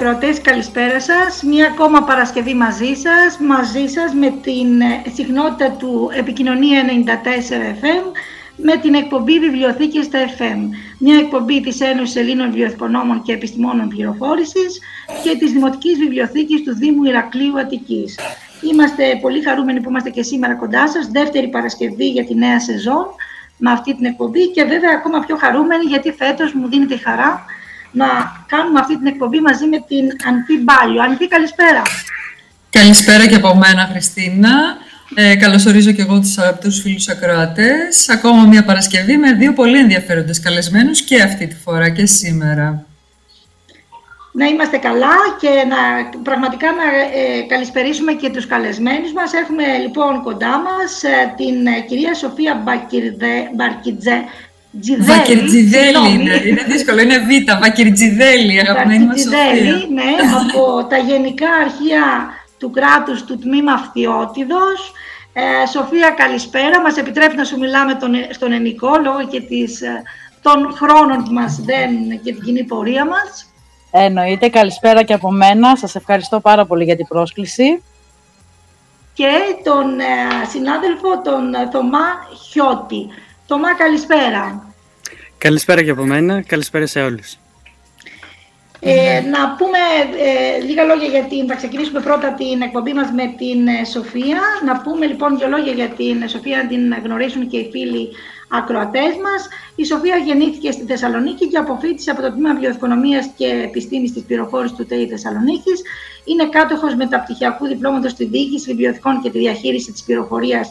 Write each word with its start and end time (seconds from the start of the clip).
φίλοι 0.00 0.12
ακροατές, 0.12 0.40
καλησπέρα 0.40 1.00
σας. 1.00 1.42
Μία 1.42 1.66
ακόμα 1.66 2.02
Παρασκευή 2.02 2.54
μαζί 2.54 2.94
σας, 2.94 3.38
μαζί 3.38 3.86
σας 3.86 4.14
με 4.14 4.34
την 4.42 4.80
ε, 4.80 5.02
συχνότητα 5.14 5.70
του 5.70 6.10
Επικοινωνία 6.14 6.84
94 6.84 7.74
FM, 7.82 8.04
με 8.56 8.76
την 8.76 8.94
εκπομπή 8.94 9.38
Βιβλιοθήκες 9.38 10.04
στα 10.04 10.18
FM. 10.38 10.58
Μια 10.98 11.16
εκπομπή 11.16 11.60
της 11.60 11.80
Ένωσης 11.80 12.16
Ελλήνων 12.16 12.46
Βιβλιοθηκονόμων 12.46 13.22
και 13.22 13.32
Επιστημόνων 13.32 13.88
Πληροφόρησης 13.88 14.80
και 15.22 15.36
της 15.38 15.52
Δημοτικής 15.52 15.98
Βιβλιοθήκης 15.98 16.62
του 16.62 16.74
Δήμου 16.74 17.04
Ηρακλείου 17.04 17.58
Αττικής. 17.58 18.18
Είμαστε 18.72 19.18
πολύ 19.20 19.42
χαρούμενοι 19.42 19.80
που 19.80 19.88
είμαστε 19.88 20.10
και 20.10 20.22
σήμερα 20.22 20.54
κοντά 20.54 20.88
σας, 20.88 21.06
δεύτερη 21.06 21.48
Παρασκευή 21.48 22.08
για 22.08 22.24
τη 22.24 22.34
νέα 22.34 22.60
σεζόν 22.60 23.06
με 23.56 23.70
αυτή 23.70 23.96
την 23.96 24.04
εκπομπή 24.04 24.50
και 24.50 24.64
βέβαια 24.64 24.90
ακόμα 24.94 25.18
πιο 25.26 25.36
χαρούμενοι 25.36 25.84
γιατί 25.84 26.12
φέτος 26.12 26.52
μου 26.52 26.68
δίνεται 26.68 26.94
η 26.94 26.98
χαρά 26.98 27.44
να 27.92 28.06
κάνουμε 28.46 28.80
αυτή 28.80 28.96
την 28.98 29.06
εκπομπή 29.06 29.40
μαζί 29.40 29.66
με 29.66 29.84
την 29.88 30.04
Ανθή 30.26 30.58
Μπάλιο. 30.62 31.02
Ανθή, 31.02 31.28
καλησπέρα. 31.28 31.82
Καλησπέρα 32.70 33.26
και 33.26 33.34
από 33.34 33.54
μένα, 33.54 33.88
Χριστίνα. 33.92 34.50
Ε, 35.14 35.36
καλωσορίζω 35.36 35.92
και 35.92 36.02
εγώ 36.02 36.20
τους 36.20 36.38
αγαπητούς 36.38 36.80
φίλους 36.80 37.08
ακροατές. 37.08 38.08
Ακόμα 38.08 38.44
μια 38.44 38.64
Παρασκευή 38.64 39.16
με 39.16 39.32
δύο 39.32 39.52
πολύ 39.52 39.78
ενδιαφέροντες 39.78 40.40
καλεσμένους 40.40 41.02
και 41.02 41.22
αυτή 41.22 41.46
τη 41.46 41.54
φορά 41.54 41.90
και 41.90 42.06
σήμερα. 42.06 42.84
Να 44.32 44.46
είμαστε 44.46 44.76
καλά 44.76 45.16
και 45.40 45.48
να, 45.48 45.76
πραγματικά 46.22 46.66
να 46.72 46.84
ε, 47.18 47.40
καλησπερίσουμε 47.48 48.12
και 48.12 48.30
τους 48.30 48.46
καλεσμένους 48.46 49.12
μας. 49.12 49.32
Έχουμε 49.32 49.64
λοιπόν 49.82 50.22
κοντά 50.22 50.58
μας 50.58 51.02
ε, 51.02 51.34
την 51.36 51.66
ε, 51.66 51.80
κυρία 51.80 52.14
Σοφία 52.14 52.62
Μπαρκιτζέ, 53.54 54.24
Βακυρτζιδέλη 55.00 56.12
είναι, 56.12 56.42
είναι 56.46 56.62
δύσκολο, 56.62 57.00
είναι 57.00 57.18
β, 57.18 57.58
Βακυρτζιδέλη, 57.60 58.60
αγαπημένη 58.60 59.04
μας 59.06 59.20
Σοφία. 59.20 59.72
ναι, 59.92 60.10
από 60.40 60.84
τα 60.84 60.96
Γενικά 60.96 61.48
Αρχεία 61.64 62.28
του 62.58 62.70
κράτους 62.70 63.24
του 63.24 63.38
Τμήμα 63.38 63.76
Φθιώτιδος. 63.76 64.92
Ε, 65.32 65.66
Σοφία, 65.66 66.10
καλησπέρα. 66.10 66.80
Μας 66.80 66.96
επιτρέπει 66.96 67.36
να 67.36 67.44
σου 67.44 67.58
μιλάμε 67.58 67.94
τον, 67.94 68.12
στον 68.30 68.52
ενικό 68.52 68.90
λόγω 69.04 69.26
και 69.30 69.40
της, 69.40 69.80
ε, 69.80 70.02
των 70.42 70.72
χρόνων 70.72 71.24
που 71.24 71.32
μας 71.32 71.60
δένουν 71.60 72.22
και 72.22 72.32
την 72.32 72.42
κοινή 72.42 72.64
πορεία 72.64 73.04
μας. 73.04 73.52
Εννοείται. 73.90 74.48
Καλησπέρα 74.48 75.02
και 75.02 75.12
από 75.14 75.30
μένα. 75.30 75.76
Σας 75.76 75.94
ευχαριστώ 75.94 76.40
πάρα 76.40 76.66
πολύ 76.66 76.84
για 76.84 76.96
την 76.96 77.06
πρόσκληση. 77.06 77.82
Και 79.14 79.32
τον 79.64 80.00
ε, 80.00 80.04
συνάδελφο, 80.48 81.20
τον 81.22 81.70
Θωμά 81.72 82.06
Χιώτη. 82.50 83.08
Θωμά, 83.50 83.74
καλησπέρα. 83.74 84.72
Καλησπέρα 85.38 85.82
και 85.82 85.90
από 85.90 86.04
μένα. 86.04 86.42
Καλησπέρα 86.42 86.86
σε 86.86 87.00
όλους. 87.02 87.38
Ε, 88.80 89.20
να 89.20 89.40
πούμε 89.58 89.78
ε, 90.26 90.64
λίγα 90.64 90.84
λόγια 90.84 91.08
για 91.08 91.22
την... 91.22 91.46
Θα 91.48 91.54
ξεκινήσουμε 91.54 92.00
πρώτα 92.00 92.32
την 92.32 92.62
εκπομπή 92.62 92.92
μας 92.92 93.10
με 93.10 93.34
την 93.38 93.66
ε, 93.66 93.84
Σοφία. 93.84 94.40
Να 94.64 94.80
πούμε 94.80 95.06
λοιπόν 95.06 95.38
δύο 95.38 95.48
λόγια 95.48 95.72
για 95.72 95.88
την 95.88 96.28
Σοφία, 96.28 96.56
να 96.56 96.66
την 96.68 96.94
γνωρίσουν 97.04 97.48
και 97.48 97.56
οι 97.56 97.68
φίλοι 97.72 98.08
ακροατές 98.48 99.12
μας. 99.24 99.48
Η 99.74 99.84
Σοφία 99.84 100.16
γεννήθηκε 100.16 100.70
στη 100.70 100.84
Θεσσαλονίκη 100.84 101.48
και 101.48 101.58
αποφύτησε 101.58 102.10
από 102.10 102.22
το 102.22 102.30
Τμήμα 102.32 102.54
Βιοοικονομίας 102.54 103.30
και 103.36 103.46
Επιστήμης 103.46 104.12
της 104.12 104.22
Πληροφόρησης 104.22 104.76
του 104.76 104.86
ΤΕΙ 104.86 105.06
Θεσσαλονίκης. 105.08 105.82
Είναι 106.24 106.48
κάτοχος 106.48 106.94
μεταπτυχιακού 106.94 107.66
διπλώματος 107.66 108.10
στη 108.10 108.24
διοίκηση 108.24 108.66
βιβλιοθηκών 108.66 109.20
και 109.22 109.30
τη 109.30 109.38
διαχείριση 109.38 109.92
της 109.92 110.02
πληροφορίας 110.02 110.70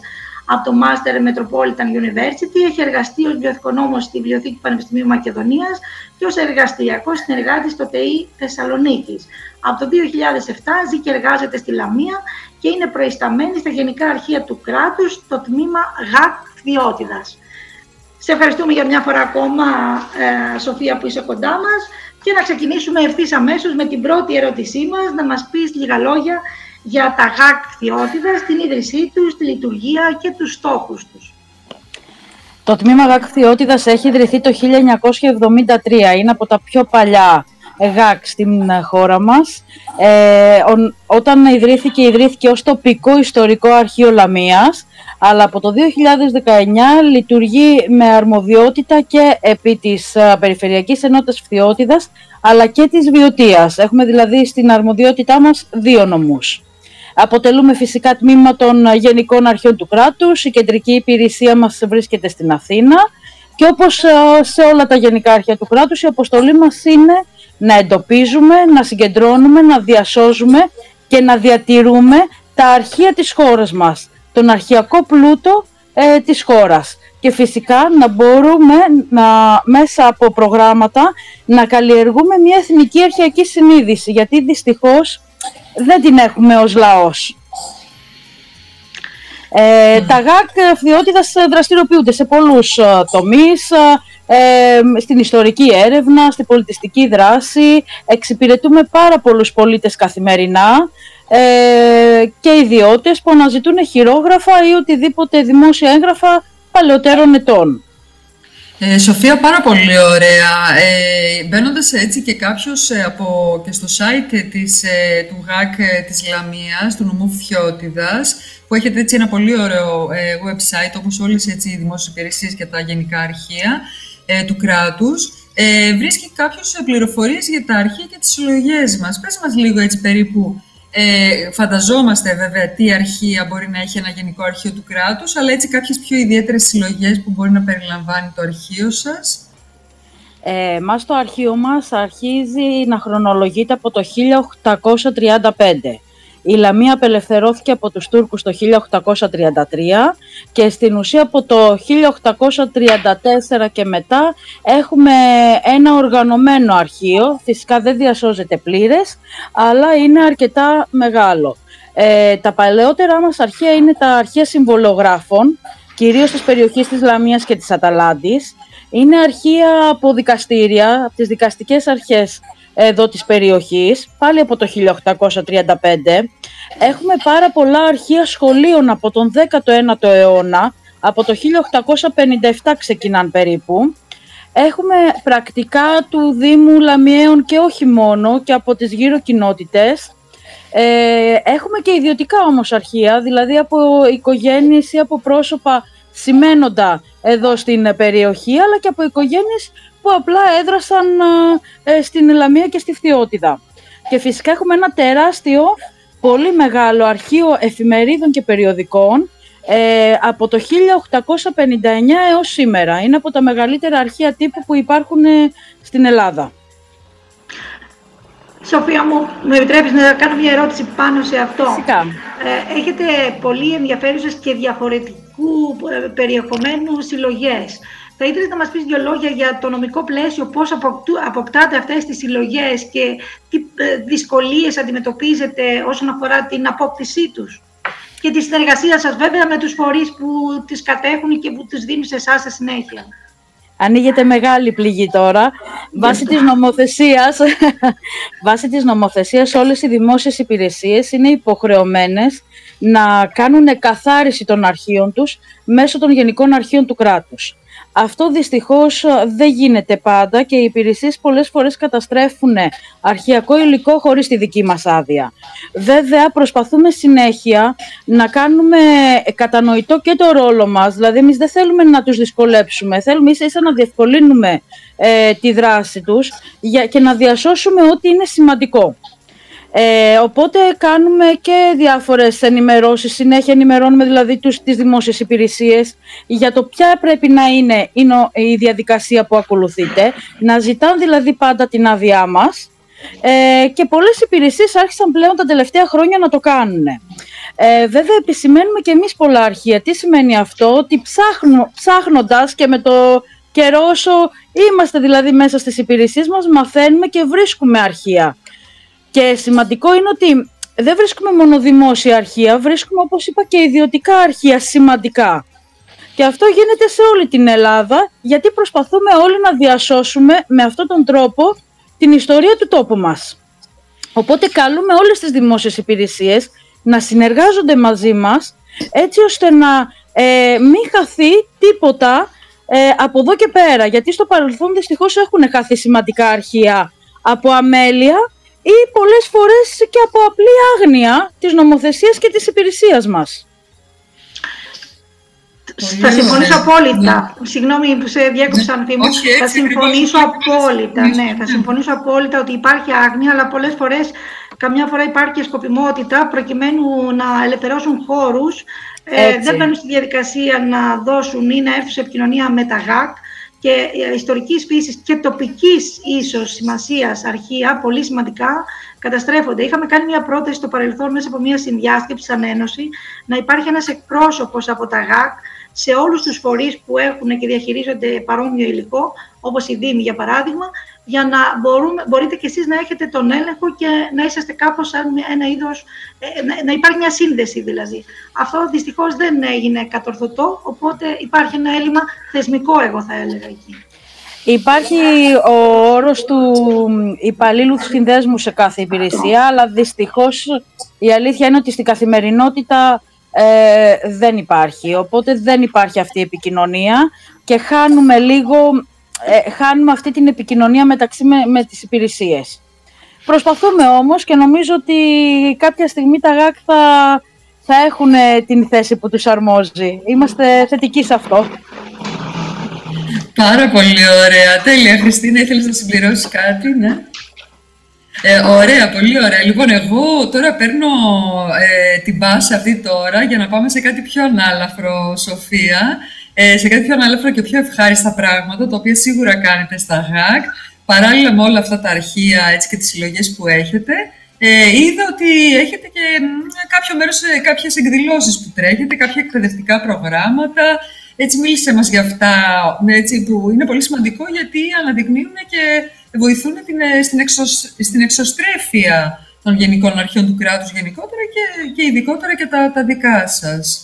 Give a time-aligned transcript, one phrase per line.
[0.51, 2.59] από το Master Metropolitan University.
[2.69, 5.79] Έχει εργαστεί ως βιοθηκονόμος στη Βιβλιοθήκη Πανεπιστημίου Μακεδονίας
[6.17, 9.25] και ως εργαστηριακός συνεργάτης στο ΤΕΗ Θεσσαλονίκης.
[9.59, 12.21] Από το 2007 ζει και εργάζεται στη Λαμία
[12.59, 15.79] και είναι προϊσταμένη στα Γενικά Αρχεία του κράτους στο τμήμα
[16.13, 17.37] ΓΑΚ Φθιώτιδας.
[18.17, 19.65] Σε ευχαριστούμε για μια φορά ακόμα,
[20.55, 21.81] ε, Σοφία, που είσαι κοντά μας
[22.23, 26.41] και να ξεκινήσουμε ευθύς αμέσως με την πρώτη ερώτησή μας, να μας πεις λίγα λόγια
[26.83, 31.33] για τα ΓΑΚ Θεότητας, την ίδρυσή τους, τη λειτουργία και τους στόχους τους.
[32.63, 36.15] Το τμήμα ΓΑΚ Θεότητας έχει ιδρυθεί το 1973.
[36.17, 37.45] Είναι από τα πιο παλιά
[37.79, 39.63] ΓΑΚ στην χώρα μας.
[39.97, 40.59] Ε,
[41.05, 44.85] όταν ιδρύθηκε, ιδρύθηκε ως τοπικό ιστορικό αρχείο Λαμίας,
[45.17, 52.11] αλλά από το 2019 λειτουργεί με αρμοδιότητα και επί της Περιφερειακής Ενότητας Φθιώτιδας,
[52.41, 53.77] αλλά και της Βιωτίας.
[53.77, 56.63] Έχουμε δηλαδή στην αρμοδιότητά μας δύο νομούς.
[57.13, 60.45] Αποτελούμε φυσικά τμήμα των Γενικών Αρχών του κράτους.
[60.45, 62.95] Η κεντρική υπηρεσία μας βρίσκεται στην Αθήνα.
[63.55, 64.09] Και όπως ε,
[64.41, 67.13] σε όλα τα Γενικά Αρχεία του κράτους, η αποστολή μας είναι
[67.57, 70.69] να εντοπίζουμε, να συγκεντρώνουμε, να διασώζουμε
[71.07, 72.17] και να διατηρούμε
[72.55, 76.97] τα αρχεία της χώρας μας, τον αρχιακό πλούτο ε, της χώρας.
[77.19, 78.75] Και φυσικά να μπορούμε
[79.09, 79.23] να,
[79.65, 81.13] μέσα από προγράμματα
[81.45, 85.21] να καλλιεργούμε μια εθνική αρχιακή συνείδηση, γιατί δυστυχώς
[85.75, 87.37] δεν την έχουμε ως λαός.
[89.51, 93.71] Ε, Τα ΓΑΚ φθιότητας δραστηριοποιούνται σε πολλούς ε, τομείς,
[94.27, 97.83] ε, στην ιστορική έρευνα, στην πολιτιστική δράση.
[98.05, 100.89] Εξυπηρετούμε πάρα πολλούς πολίτες καθημερινά
[101.27, 107.83] ε, και ιδιώτες που αναζητούν χειρόγραφα ή οτιδήποτε δημόσια έγγραφα παλαιότερων ετών.
[108.81, 110.77] Ε, Σοφία, πάρα πολύ ωραία.
[110.77, 116.27] Ε, Μπαίνοντας έτσι και κάποιος ε, από και στο site της, ε, του ΓΑΚ της
[116.29, 118.35] Λαμίας, του νομού Φιώτιδας,
[118.67, 120.07] που έχετε έτσι ένα πολύ ωραίο
[120.47, 123.81] website, όπως όλες έτσι, οι δημόσιες υπηρεσίες και τα γενικά αρχεία
[124.47, 125.31] του κράτους,
[125.97, 129.19] βρίσκει κάποιος πληροφορίες για τα αρχεία και τις συλλογές μας.
[129.19, 134.43] Πες μας λίγο έτσι περίπου ε, φανταζόμαστε βέβαια τι αρχεία μπορεί να έχει ένα γενικό
[134.43, 138.91] αρχείο του κράτους, αλλά έτσι κάποιες πιο ιδιαίτερες συλλογές που μπορεί να περιλαμβάνει το αρχείο
[138.91, 139.39] σας.
[140.41, 145.99] Ε, μας το αρχείο μας αρχίζει να χρονολογείται από το 1835.
[146.49, 150.15] Η Λαμία απελευθερώθηκε από τους Τούρκους το 1833
[150.51, 151.77] και στην ουσία από το
[153.63, 155.11] 1834 και μετά έχουμε
[155.63, 157.39] ένα οργανωμένο αρχείο.
[157.43, 159.17] Φυσικά δεν διασώζεται πλήρες,
[159.51, 161.57] αλλά είναι αρκετά μεγάλο.
[161.93, 165.59] Ε, τα παλαιότερα μας αρχεία είναι τα αρχεία συμβολογράφων,
[165.95, 168.55] κυρίως της περιοχής της Λαμίας και της Αταλάντης.
[168.89, 172.39] Είναι αρχεία από δικαστήρια, από τις δικαστικές αρχές
[172.81, 176.29] εδώ της περιοχής, πάλι από το 1835.
[176.79, 181.33] Έχουμε πάρα πολλά αρχεία σχολείων από τον 19ο αιώνα, από το
[182.63, 183.95] 1857 ξεκινάν περίπου.
[184.53, 190.11] Έχουμε πρακτικά του Δήμου Λαμιαίων και όχι μόνο και από τις γύρω κοινότητες.
[190.71, 190.83] Ε,
[191.43, 193.77] έχουμε και ιδιωτικά όμως αρχεία, δηλαδή από
[194.13, 199.71] οικογένειες ή από πρόσωπα σημαίνοντα εδώ στην περιοχή, αλλά και από οικογένειες
[200.09, 201.05] που απλά έδρασαν
[201.83, 203.61] ε, στην Λαμία και στη Φθιώτιδα.
[204.09, 205.63] Και φυσικά έχουμε ένα τεράστιο,
[206.19, 209.29] πολύ μεγάλο αρχείο εφημερίδων και περιοδικών,
[209.67, 210.61] ε, από το 1859
[212.31, 213.01] έως σήμερα.
[213.01, 215.51] Είναι από τα μεγαλύτερα αρχεία τύπου που υπάρχουν ε,
[215.81, 216.51] στην Ελλάδα.
[218.63, 222.05] Σοφία μου, μου επιτρέπεις να κάνω μια ερώτηση πάνω σε αυτό; Φυσικά.
[222.43, 223.03] Ε, έχετε
[223.41, 227.79] πολύ ενδιαφέρουσες και διαφορετικού ε, περιεχομένου συλλογές.
[228.21, 230.71] Θα ήθελες να μας πεις δύο λόγια για το νομικό πλαίσιο, πώς
[231.27, 233.15] αποκτάτε αυτές τις συλλογές και
[233.49, 233.57] τι
[234.05, 237.61] δυσκολίες αντιμετωπίζετε όσον αφορά την απόκτησή τους
[238.21, 240.27] και τη συνεργασία σας βέβαια με τους φορείς που
[240.67, 243.05] τις κατέχουν και που τις δίνουν σε εσάς σε συνέχεια.
[243.77, 245.51] Ανοίγεται μεγάλη πληγή τώρα.
[245.93, 247.37] Βάσει της νομοθεσίας,
[248.45, 252.43] βάσει της νομοθεσίας όλες οι δημόσιες υπηρεσίες είναι υποχρεωμένες
[252.79, 257.58] να κάνουν καθάριση των αρχείων τους μέσω των γενικών αρχείων του κράτους.
[257.91, 262.55] Αυτό δυστυχώς ε, δεν γίνεται πάντα και οι υπηρεσίες πολλές φορές καταστρέφουν
[263.01, 265.33] αρχιακό υλικό χωρίς τη δική μας άδεια.
[265.73, 268.77] Βέβαια προσπαθούμε συνέχεια να κάνουμε
[269.35, 273.61] κατανοητό και το ρόλο μας, δηλαδή εμείς δεν θέλουμε να τους δυσκολέψουμε, θέλουμε ίσα ίσα
[273.61, 274.61] να διευκολύνουμε
[274.97, 278.95] ε, τη δράση τους για, και να διασώσουμε ό,τι είναι σημαντικό.
[279.71, 285.95] Ε, οπότε κάνουμε και διάφορες ενημερώσεις, συνέχεια ενημερώνουμε δηλαδή τους, τις δημόσιες υπηρεσίες
[286.27, 287.89] για το ποια πρέπει να είναι,
[288.33, 292.69] η διαδικασία που ακολουθείτε, να ζητάνε δηλαδή πάντα την άδειά μας
[293.21, 296.85] ε, και πολλές υπηρεσίες άρχισαν πλέον τα τελευταία χρόνια να το κάνουν.
[297.55, 299.81] Ε, βέβαια επισημαίνουμε και εμείς πολλά αρχεία.
[299.81, 304.11] Τι σημαίνει αυτό, ότι ψάχνω, ψάχνοντας και με το καιρό όσο
[304.71, 308.37] είμαστε δηλαδή μέσα στις υπηρεσίες μας μαθαίνουμε και βρίσκουμε αρχεία.
[309.11, 314.59] Και σημαντικό είναι ότι δεν βρίσκουμε μόνο δημόσια αρχεία, βρίσκουμε όπως είπα και ιδιωτικά αρχεία
[314.59, 315.45] σημαντικά.
[316.15, 321.05] Και αυτό γίνεται σε όλη την Ελλάδα, γιατί προσπαθούμε όλοι να διασώσουμε με αυτόν τον
[321.05, 321.43] τρόπο
[321.97, 323.39] την ιστορία του τόπου μας.
[324.13, 326.49] Οπότε καλούμε όλες τις δημόσιες υπηρεσίες
[326.83, 328.55] να συνεργάζονται μαζί μας,
[328.91, 332.29] έτσι ώστε να ε, μην χαθεί τίποτα
[332.67, 333.85] ε, από εδώ και πέρα.
[333.85, 338.17] Γιατί στο παρελθόν δυστυχώς έχουν χαθεί σημαντικά αρχεία από αμέλεια
[338.61, 343.47] ή πολλές φορές και από απλή άγνοια της νομοθεσίας και της υπηρεσίας μας.
[346.01, 347.35] Θα συμφωνήσω απόλυτα.
[347.39, 347.47] Ναι.
[347.47, 349.03] Συγγνώμη που σε διέκοψα, Ανθίμου.
[349.39, 351.35] Θα συμφωνήσω απόλυτα, ναι.
[351.37, 354.11] Θα συμφωνήσω απόλυτα ότι υπάρχει άγνοια, αλλά πολλές φορές,
[354.57, 358.63] καμιά φορά υπάρχει και σκοπιμότητα προκειμένου να ελευθερώσουν χώρους.
[359.03, 363.17] Ε, δεν μπαίνουν στη διαδικασία να δώσουν ή να έρθουν σε επικοινωνία με τα ΓΑΚ
[363.59, 368.65] και ε, ιστορικής φύσης και τοπικής ίσως σημασίας αρχεία, πολύ σημαντικά,
[368.99, 369.63] καταστρέφονται.
[369.63, 372.89] Είχαμε κάνει μια πρόταση στο παρελθόν μέσα από μια συνδιάσκεψη σαν Ένωση
[373.25, 375.39] να υπάρχει ένας εκπρόσωπος από τα ΓΑΚ
[375.71, 380.69] σε όλους τους φορείς που έχουν και διαχειρίζονται παρόμοιο υλικό, όπως η Δήμη για παράδειγμα,
[381.05, 385.05] για να μπορούμε, μπορείτε και εσείς να έχετε τον έλεγχο και να είσαστε κάπως σαν
[385.31, 385.85] ένα είδος,
[386.19, 388.05] ε, να υπάρχει μια σύνδεση δηλαδή.
[388.33, 393.83] Αυτό δυστυχώς δεν έγινε κατορθωτό, οπότε υπάρχει ένα έλλειμμα θεσμικό, εγώ θα έλεγα εκεί.
[394.43, 394.95] Υπάρχει
[395.47, 395.53] ο
[395.91, 396.53] όρος του
[397.19, 400.47] υπαλλήλου του συνδέσμου σε κάθε υπηρεσία, αλλά δυστυχώς
[400.99, 403.01] η αλήθεια είναι ότι στην καθημερινότητα
[403.41, 404.95] ε, δεν υπάρχει.
[404.95, 407.09] Οπότε δεν υπάρχει αυτή η επικοινωνία
[407.43, 408.55] και χάνουμε λίγο
[409.25, 412.61] ε, χάνουμε αυτή την επικοινωνία μεταξύ με, με τις υπηρεσίες.
[413.25, 414.93] Προσπαθούμε όμως και νομίζω ότι
[415.57, 416.75] κάποια στιγμή τα ΓΑΚ θα,
[417.61, 418.11] θα έχουν
[418.47, 420.01] την θέση που τους αρμόζει.
[420.05, 421.47] Είμαστε θετικοί σε αυτό.
[423.35, 424.61] Πάρα πολύ ωραία.
[424.63, 424.97] Τέλεια.
[424.97, 426.97] Χριστίνα, ήθελες να συμπληρώσεις κάτι, ναι;
[428.21, 429.43] Ε, ωραία, πολύ ωραία.
[429.45, 430.87] Λοιπόν, εγώ τώρα παίρνω
[431.59, 435.97] ε, την πάσα αυτή τώρα για να πάμε σε κάτι πιο ανάλαφρο, Σοφία
[436.33, 440.43] ε, σε κάτι πιο ανάλαφρο και πιο ευχάριστα πράγματα, τα οποία σίγουρα κάνετε στα ΓΑΚ,
[440.85, 443.93] παράλληλα με όλα αυτά τα αρχεία έτσι, και τις συλλογές που έχετε.
[444.37, 446.05] Ε, είδα ότι έχετε και
[446.67, 450.79] κάποιο μέρος σε κάποιες εκδηλώσεις που τρέχετε, κάποια εκπαιδευτικά προγράμματα.
[451.15, 452.33] Έτσι μίλησε μας για αυτά,
[452.85, 455.63] έτσι, που είναι πολύ σημαντικό γιατί αναδεικνύουν και
[456.17, 457.45] βοηθούν την, ε, στην, εξω,
[457.79, 463.27] στην εξωστρέφεια των γενικών αρχείων του κράτους γενικότερα και, και ειδικότερα και τα, τα δικά
[463.27, 463.83] σας.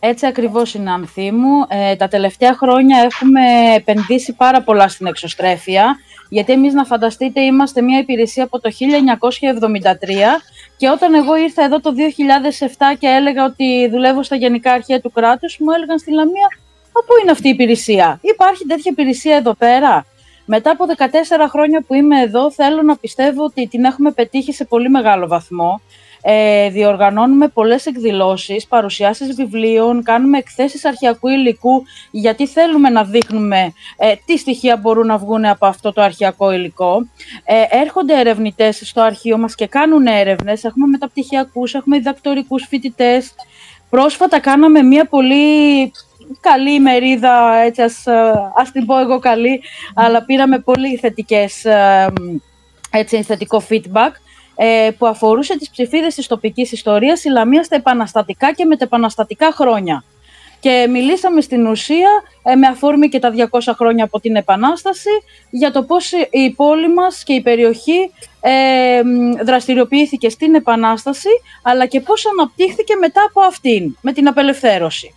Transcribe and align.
Έτσι 0.00 0.26
ακριβώς 0.26 0.74
είναι, 0.74 0.90
Ανθή 0.90 1.30
μου. 1.32 1.66
Ε, 1.68 1.96
τα 1.96 2.08
τελευταία 2.08 2.54
χρόνια 2.54 2.98
έχουμε 3.02 3.40
επενδύσει 3.76 4.32
πάρα 4.32 4.62
πολλά 4.62 4.88
στην 4.88 5.06
εξωστρέφεια, 5.06 5.96
γιατί 6.28 6.52
εμείς 6.52 6.72
να 6.72 6.84
φανταστείτε 6.84 7.40
είμαστε 7.40 7.82
μια 7.82 7.98
υπηρεσία 7.98 8.44
από 8.44 8.60
το 8.60 8.70
1973 8.70 10.40
και 10.76 10.88
όταν 10.88 11.14
εγώ 11.14 11.36
ήρθα 11.36 11.64
εδώ 11.64 11.80
το 11.80 11.90
2007 11.90 12.96
και 12.98 13.06
έλεγα 13.06 13.44
ότι 13.44 13.88
δουλεύω 13.88 14.22
στα 14.22 14.36
Γενικά 14.36 14.72
Αρχεία 14.72 15.00
του 15.00 15.10
κράτους, 15.10 15.58
μου 15.58 15.70
έλεγαν 15.70 15.98
στη 15.98 16.12
Λαμία 16.12 16.48
πού 16.92 17.12
είναι 17.22 17.30
αυτή 17.30 17.46
η 17.46 17.50
υπηρεσία; 17.50 18.18
Υπάρχει 18.22 18.66
τέτοια 18.66 18.90
υπηρεσία 18.90 19.36
εδώ 19.36 19.54
πέρα; 19.54 20.06
Μετά 20.54 20.70
από 20.70 20.84
14 20.96 21.48
χρόνια 21.48 21.82
που 21.86 21.94
είμαι 21.94 22.20
εδώ, 22.20 22.50
θέλω 22.52 22.82
να 22.82 22.96
πιστεύω 22.96 23.44
ότι 23.44 23.68
την 23.68 23.84
έχουμε 23.84 24.10
πετύχει 24.10 24.52
σε 24.52 24.64
πολύ 24.64 24.88
μεγάλο 24.88 25.26
βαθμό. 25.26 25.80
Ε, 26.22 26.68
διοργανώνουμε 26.68 27.48
πολλές 27.48 27.86
εκδηλώσεις, 27.86 28.66
παρουσιάσεις 28.66 29.34
βιβλίων, 29.34 30.02
κάνουμε 30.02 30.38
εκθέσεις 30.38 30.84
αρχαιακού 30.84 31.28
υλικού, 31.28 31.82
γιατί 32.10 32.46
θέλουμε 32.46 32.88
να 32.88 33.04
δείχνουμε 33.04 33.72
ε, 33.96 34.14
τι 34.24 34.38
στοιχεία 34.38 34.76
μπορούν 34.76 35.06
να 35.06 35.18
βγουν 35.18 35.44
από 35.44 35.66
αυτό 35.66 35.92
το 35.92 36.02
αρχαιακό 36.02 36.52
υλικό. 36.52 37.06
Ε, 37.44 37.62
έρχονται 37.70 38.20
ερευνητές 38.20 38.80
στο 38.84 39.00
αρχείο 39.00 39.38
μας 39.38 39.54
και 39.54 39.66
κάνουν 39.66 40.06
έρευνες. 40.06 40.64
Έχουμε 40.64 40.86
μεταπτυχιακούς, 40.86 41.74
έχουμε 41.74 41.96
διδακτορικούς 41.96 42.66
φοιτητές. 42.68 43.34
Πρόσφατα 43.90 44.40
κάναμε 44.40 44.82
μια 44.82 45.06
πολύ 45.06 45.92
καλή 46.40 46.80
μερίδα, 46.80 47.54
έτσι 47.54 47.82
ας, 47.82 48.06
ε, 48.06 48.32
ας 48.56 48.70
την 48.72 48.86
πω 48.86 48.98
εγώ 48.98 49.18
καλή, 49.18 49.62
αλλά 49.94 50.24
πήραμε 50.24 50.58
πολύ 50.58 50.96
θετικές, 50.96 51.64
ε, 51.64 52.12
έτσι, 52.90 53.22
θετικό 53.22 53.62
feedback 53.68 54.12
ε, 54.56 54.90
που 54.98 55.06
αφορούσε 55.06 55.58
τις 55.58 55.70
ψηφίδες 55.70 56.14
της 56.14 56.26
τοπικής 56.26 56.72
ιστορίας 56.72 57.24
η 57.24 57.28
Λαμία 57.28 57.62
στα 57.62 57.76
επαναστατικά 57.76 58.52
και 58.52 58.64
μετεπαναστατικά 58.64 59.52
χρόνια. 59.52 60.04
Και 60.60 60.86
μιλήσαμε 60.90 61.40
στην 61.40 61.66
ουσία, 61.66 62.08
με 62.58 62.66
αφορμή 62.66 63.08
και 63.08 63.18
τα 63.18 63.30
200 63.30 63.72
χρόνια 63.76 64.04
από 64.04 64.20
την 64.20 64.36
Επανάσταση, 64.36 65.10
για 65.50 65.70
το 65.70 65.82
πώς 65.82 66.12
η 66.30 66.50
πόλη 66.50 66.92
μας 66.92 67.22
και 67.22 67.32
η 67.32 67.40
περιοχή 67.40 68.10
ε, 68.40 69.00
δραστηριοποιήθηκε 69.44 70.28
στην 70.28 70.54
Επανάσταση, 70.54 71.28
αλλά 71.62 71.86
και 71.86 72.00
πώς 72.00 72.26
αναπτύχθηκε 72.26 72.96
μετά 72.96 73.20
από 73.28 73.40
αυτήν, 73.40 73.96
με 74.00 74.12
την 74.12 74.28
απελευθέρωση. 74.28 75.14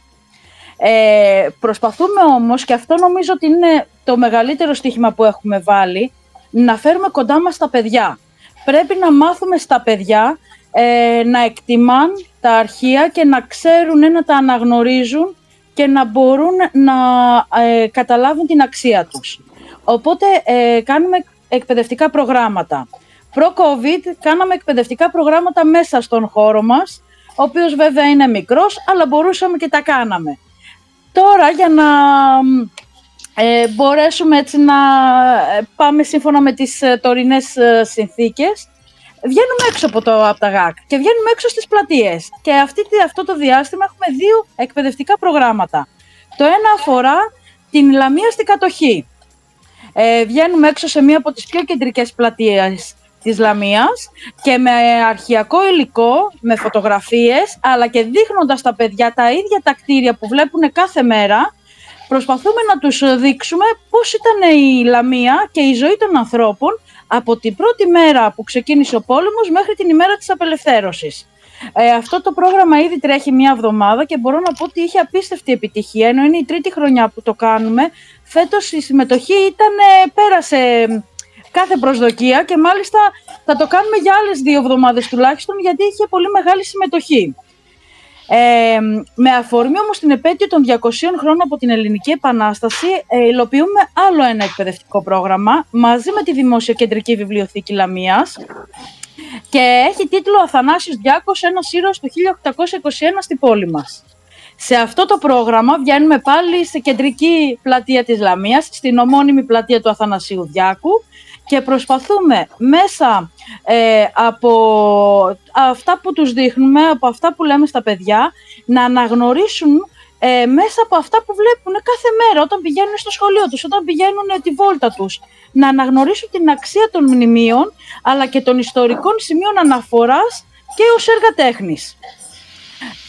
Ε, 0.77 1.47
προσπαθούμε 1.59 2.21
όμως, 2.35 2.65
και 2.65 2.73
αυτό 2.73 2.95
νομίζω 2.95 3.33
ότι 3.33 3.45
είναι 3.45 3.87
το 4.03 4.17
μεγαλύτερο 4.17 4.73
στοίχημα 4.73 5.11
που 5.11 5.23
έχουμε 5.23 5.59
βάλει, 5.59 6.11
να 6.49 6.75
φέρουμε 6.77 7.07
κοντά 7.11 7.41
μας 7.41 7.57
τα 7.57 7.69
παιδιά. 7.69 8.19
Πρέπει 8.65 8.95
να 8.99 9.11
μάθουμε 9.11 9.57
στα 9.57 9.81
παιδιά 9.81 10.37
ε, 10.71 11.23
να 11.25 11.43
εκτιμάν 11.43 12.11
τα 12.41 12.51
αρχεία 12.51 13.07
και 13.07 13.23
να 13.23 13.41
ξέρουν 13.41 14.11
να 14.11 14.23
τα 14.23 14.35
αναγνωρίζουν 14.35 15.35
και 15.73 15.87
να 15.87 16.05
μπορούν 16.05 16.55
να 16.71 16.93
ε, 17.61 17.87
καταλάβουν 17.87 18.47
την 18.47 18.61
αξία 18.61 19.05
τους. 19.05 19.39
Οπότε 19.83 20.25
ε, 20.43 20.81
κάνουμε 20.81 21.17
εκπαιδευτικά 21.49 22.09
προγράμματα. 22.09 22.87
Προ-COVID 23.33 24.15
κάναμε 24.21 24.53
εκπαιδευτικά 24.53 25.11
προγράμματα 25.11 25.65
μέσα 25.65 26.01
στον 26.01 26.27
χώρο 26.27 26.61
μας, 26.61 27.03
ο 27.35 27.43
οποίος 27.43 27.75
βέβαια 27.75 28.09
είναι 28.09 28.27
μικρός, 28.27 28.77
αλλά 28.91 29.05
μπορούσαμε 29.05 29.57
και 29.57 29.69
τα 29.69 29.81
κάναμε. 29.81 30.37
Τώρα 31.15 31.49
για 31.49 31.69
να 31.69 31.89
ε, 33.35 33.67
μπορέσουμε 33.67 34.37
έτσι 34.37 34.57
να 34.57 34.73
ε, 35.57 35.67
πάμε 35.75 36.03
σύμφωνα 36.03 36.41
με 36.41 36.53
τις 36.53 36.81
ε, 36.81 36.99
τωρινές 37.01 37.55
ε, 37.55 37.83
συνθήκες, 37.83 38.67
βγαίνουμε 39.23 39.65
έξω 39.69 39.85
από, 39.85 40.01
το, 40.01 40.27
από 40.27 40.39
τα 40.39 40.49
ΓΑΚ 40.49 40.75
και 40.87 40.97
βγαίνουμε 40.97 41.29
έξω 41.31 41.49
στις 41.49 41.67
πλατείες. 41.67 42.29
Και 42.41 42.53
αυτή, 42.53 42.81
αυτό 43.05 43.25
το 43.25 43.35
διάστημα 43.35 43.85
έχουμε 43.85 44.17
δύο 44.17 44.47
εκπαιδευτικά 44.55 45.17
προγράμματα. 45.19 45.87
Το 46.37 46.43
ένα 46.43 46.69
αφορά 46.77 47.17
την 47.71 47.91
Λαμία 47.91 48.31
στην 48.31 48.45
κατοχή. 48.45 49.07
Ε, 49.93 50.25
βγαίνουμε 50.25 50.67
έξω 50.67 50.87
σε 50.87 51.01
μία 51.01 51.17
από 51.17 51.31
τις 51.31 51.45
πιο 51.45 51.63
κεντρικές 51.63 52.13
πλατείες 52.13 52.95
της 53.25 53.37
Λαμίας 53.39 54.09
και 54.41 54.57
με 54.57 54.71
αρχιακό 55.09 55.67
υλικό, 55.67 56.31
με 56.41 56.55
φωτογραφίες, 56.55 57.57
αλλά 57.61 57.87
και 57.87 58.03
δείχνοντας 58.03 58.61
τα 58.61 58.73
παιδιά 58.73 59.13
τα 59.13 59.31
ίδια 59.31 59.59
τα 59.63 59.73
κτίρια 59.73 60.13
που 60.13 60.27
βλέπουν 60.27 60.71
κάθε 60.71 61.01
μέρα, 61.01 61.55
προσπαθούμε 62.07 62.61
να 62.73 62.79
τους 62.79 63.19
δείξουμε 63.21 63.65
πώς 63.89 64.13
ήταν 64.13 64.55
η 64.57 64.83
Λαμία 64.83 65.49
και 65.51 65.61
η 65.61 65.73
ζωή 65.73 65.97
των 65.99 66.17
ανθρώπων 66.17 66.79
από 67.07 67.37
την 67.37 67.55
πρώτη 67.55 67.85
μέρα 67.87 68.31
που 68.31 68.43
ξεκίνησε 68.43 68.95
ο 68.95 69.01
πόλεμος 69.01 69.49
μέχρι 69.51 69.73
την 69.75 69.89
ημέρα 69.89 70.15
της 70.15 70.29
απελευθέρωσης. 70.29 71.29
Ε, 71.73 71.91
αυτό 71.91 72.21
το 72.21 72.31
πρόγραμμα 72.31 72.79
ήδη 72.79 72.99
τρέχει 72.99 73.31
μία 73.31 73.51
εβδομάδα 73.55 74.05
και 74.05 74.17
μπορώ 74.17 74.39
να 74.39 74.53
πω 74.53 74.63
ότι 74.63 74.81
είχε 74.81 74.99
απίστευτη 74.99 75.51
επιτυχία, 75.51 76.07
ενώ 76.07 76.23
είναι 76.23 76.37
η 76.37 76.45
τρίτη 76.45 76.71
χρονιά 76.71 77.07
που 77.07 77.21
το 77.21 77.33
κάνουμε. 77.33 77.83
Φέτος 78.23 78.71
η 78.71 78.81
συμμετοχή 78.81 79.33
ήταν, 79.33 79.73
πέρασε 80.13 80.59
κάθε 81.59 81.77
προσδοκία 81.79 82.43
και 82.43 82.57
μάλιστα 82.57 82.99
θα 83.45 83.55
το 83.55 83.67
κάνουμε 83.67 83.97
για 84.03 84.13
άλλες 84.19 84.37
δύο 84.39 84.59
εβδομάδες 84.59 85.07
τουλάχιστον 85.07 85.59
γιατί 85.59 85.83
είχε 85.83 86.05
πολύ 86.09 86.29
μεγάλη 86.37 86.63
συμμετοχή. 86.65 87.35
Ε, 88.27 88.79
με 89.15 89.29
αφορμή 89.29 89.79
όμως 89.79 89.99
την 89.99 90.11
επέτειο 90.11 90.47
των 90.47 90.63
200 90.67 90.89
χρόνων 91.19 91.41
από 91.41 91.57
την 91.57 91.69
Ελληνική 91.69 92.11
Επανάσταση 92.11 92.87
ε, 93.07 93.27
υλοποιούμε 93.27 93.81
άλλο 94.07 94.23
ένα 94.23 94.43
εκπαιδευτικό 94.43 95.03
πρόγραμμα 95.03 95.65
μαζί 95.71 96.11
με 96.11 96.23
τη 96.23 96.33
Δημόσια 96.33 96.73
Κεντρική 96.73 97.15
Βιβλιοθήκη 97.15 97.73
Λαμίας 97.73 98.37
και 99.49 99.85
έχει 99.89 100.07
τίτλο 100.07 100.39
«Αθανάσιος 100.43 100.95
Διάκος, 100.95 101.43
ένας 101.43 101.73
ήρωας 101.73 101.99
του 101.99 102.09
1821 102.43 102.91
στην 103.19 103.39
πόλη 103.39 103.69
μας». 103.71 104.05
Σε 104.55 104.75
αυτό 104.75 105.05
το 105.05 105.17
πρόγραμμα 105.17 105.77
βγαίνουμε 105.77 106.19
πάλι 106.19 106.65
σε 106.65 106.79
κεντρική 106.79 107.59
πλατεία 107.61 108.03
της 108.03 108.19
Λαμίας, 108.19 108.69
στην 108.71 108.97
ομώνυμη 108.97 109.43
πλατεία 109.43 109.81
του 109.81 109.89
Αθανασίου 109.89 110.49
Διάκου 110.51 111.03
και 111.45 111.61
προσπαθούμε 111.61 112.47
μέσα 112.57 113.31
ε, 113.63 114.05
από 114.13 114.51
αυτά 115.53 115.99
που 116.01 116.13
τους 116.13 116.33
δείχνουμε, 116.33 116.81
από 116.81 117.07
αυτά 117.07 117.33
που 117.33 117.43
λέμε 117.43 117.65
στα 117.65 117.81
παιδιά, 117.83 118.31
να 118.65 118.83
αναγνωρίσουν 118.83 119.89
ε, 120.19 120.45
μέσα 120.45 120.81
από 120.83 120.95
αυτά 120.95 121.17
που 121.23 121.35
βλέπουν 121.35 121.73
κάθε 121.73 122.09
μέρα 122.19 122.43
όταν 122.43 122.61
πηγαίνουν 122.61 122.97
στο 122.97 123.11
σχολείο 123.11 123.45
τους, 123.49 123.63
όταν 123.63 123.83
πηγαίνουν 123.83 124.29
τη 124.43 124.49
βόλτα 124.49 124.89
τους, 124.97 125.21
να 125.51 125.67
αναγνωρίσουν 125.67 126.29
την 126.31 126.49
αξία 126.49 126.89
των 126.91 127.03
μνημείων, 127.03 127.73
αλλά 128.03 128.25
και 128.27 128.41
των 128.41 128.57
ιστορικών 128.57 129.13
σημείων 129.17 129.57
αναφοράς 129.59 130.45
και 130.75 130.83
ως 130.95 131.07
έργα 131.07 131.31
τέχνης. 131.35 131.97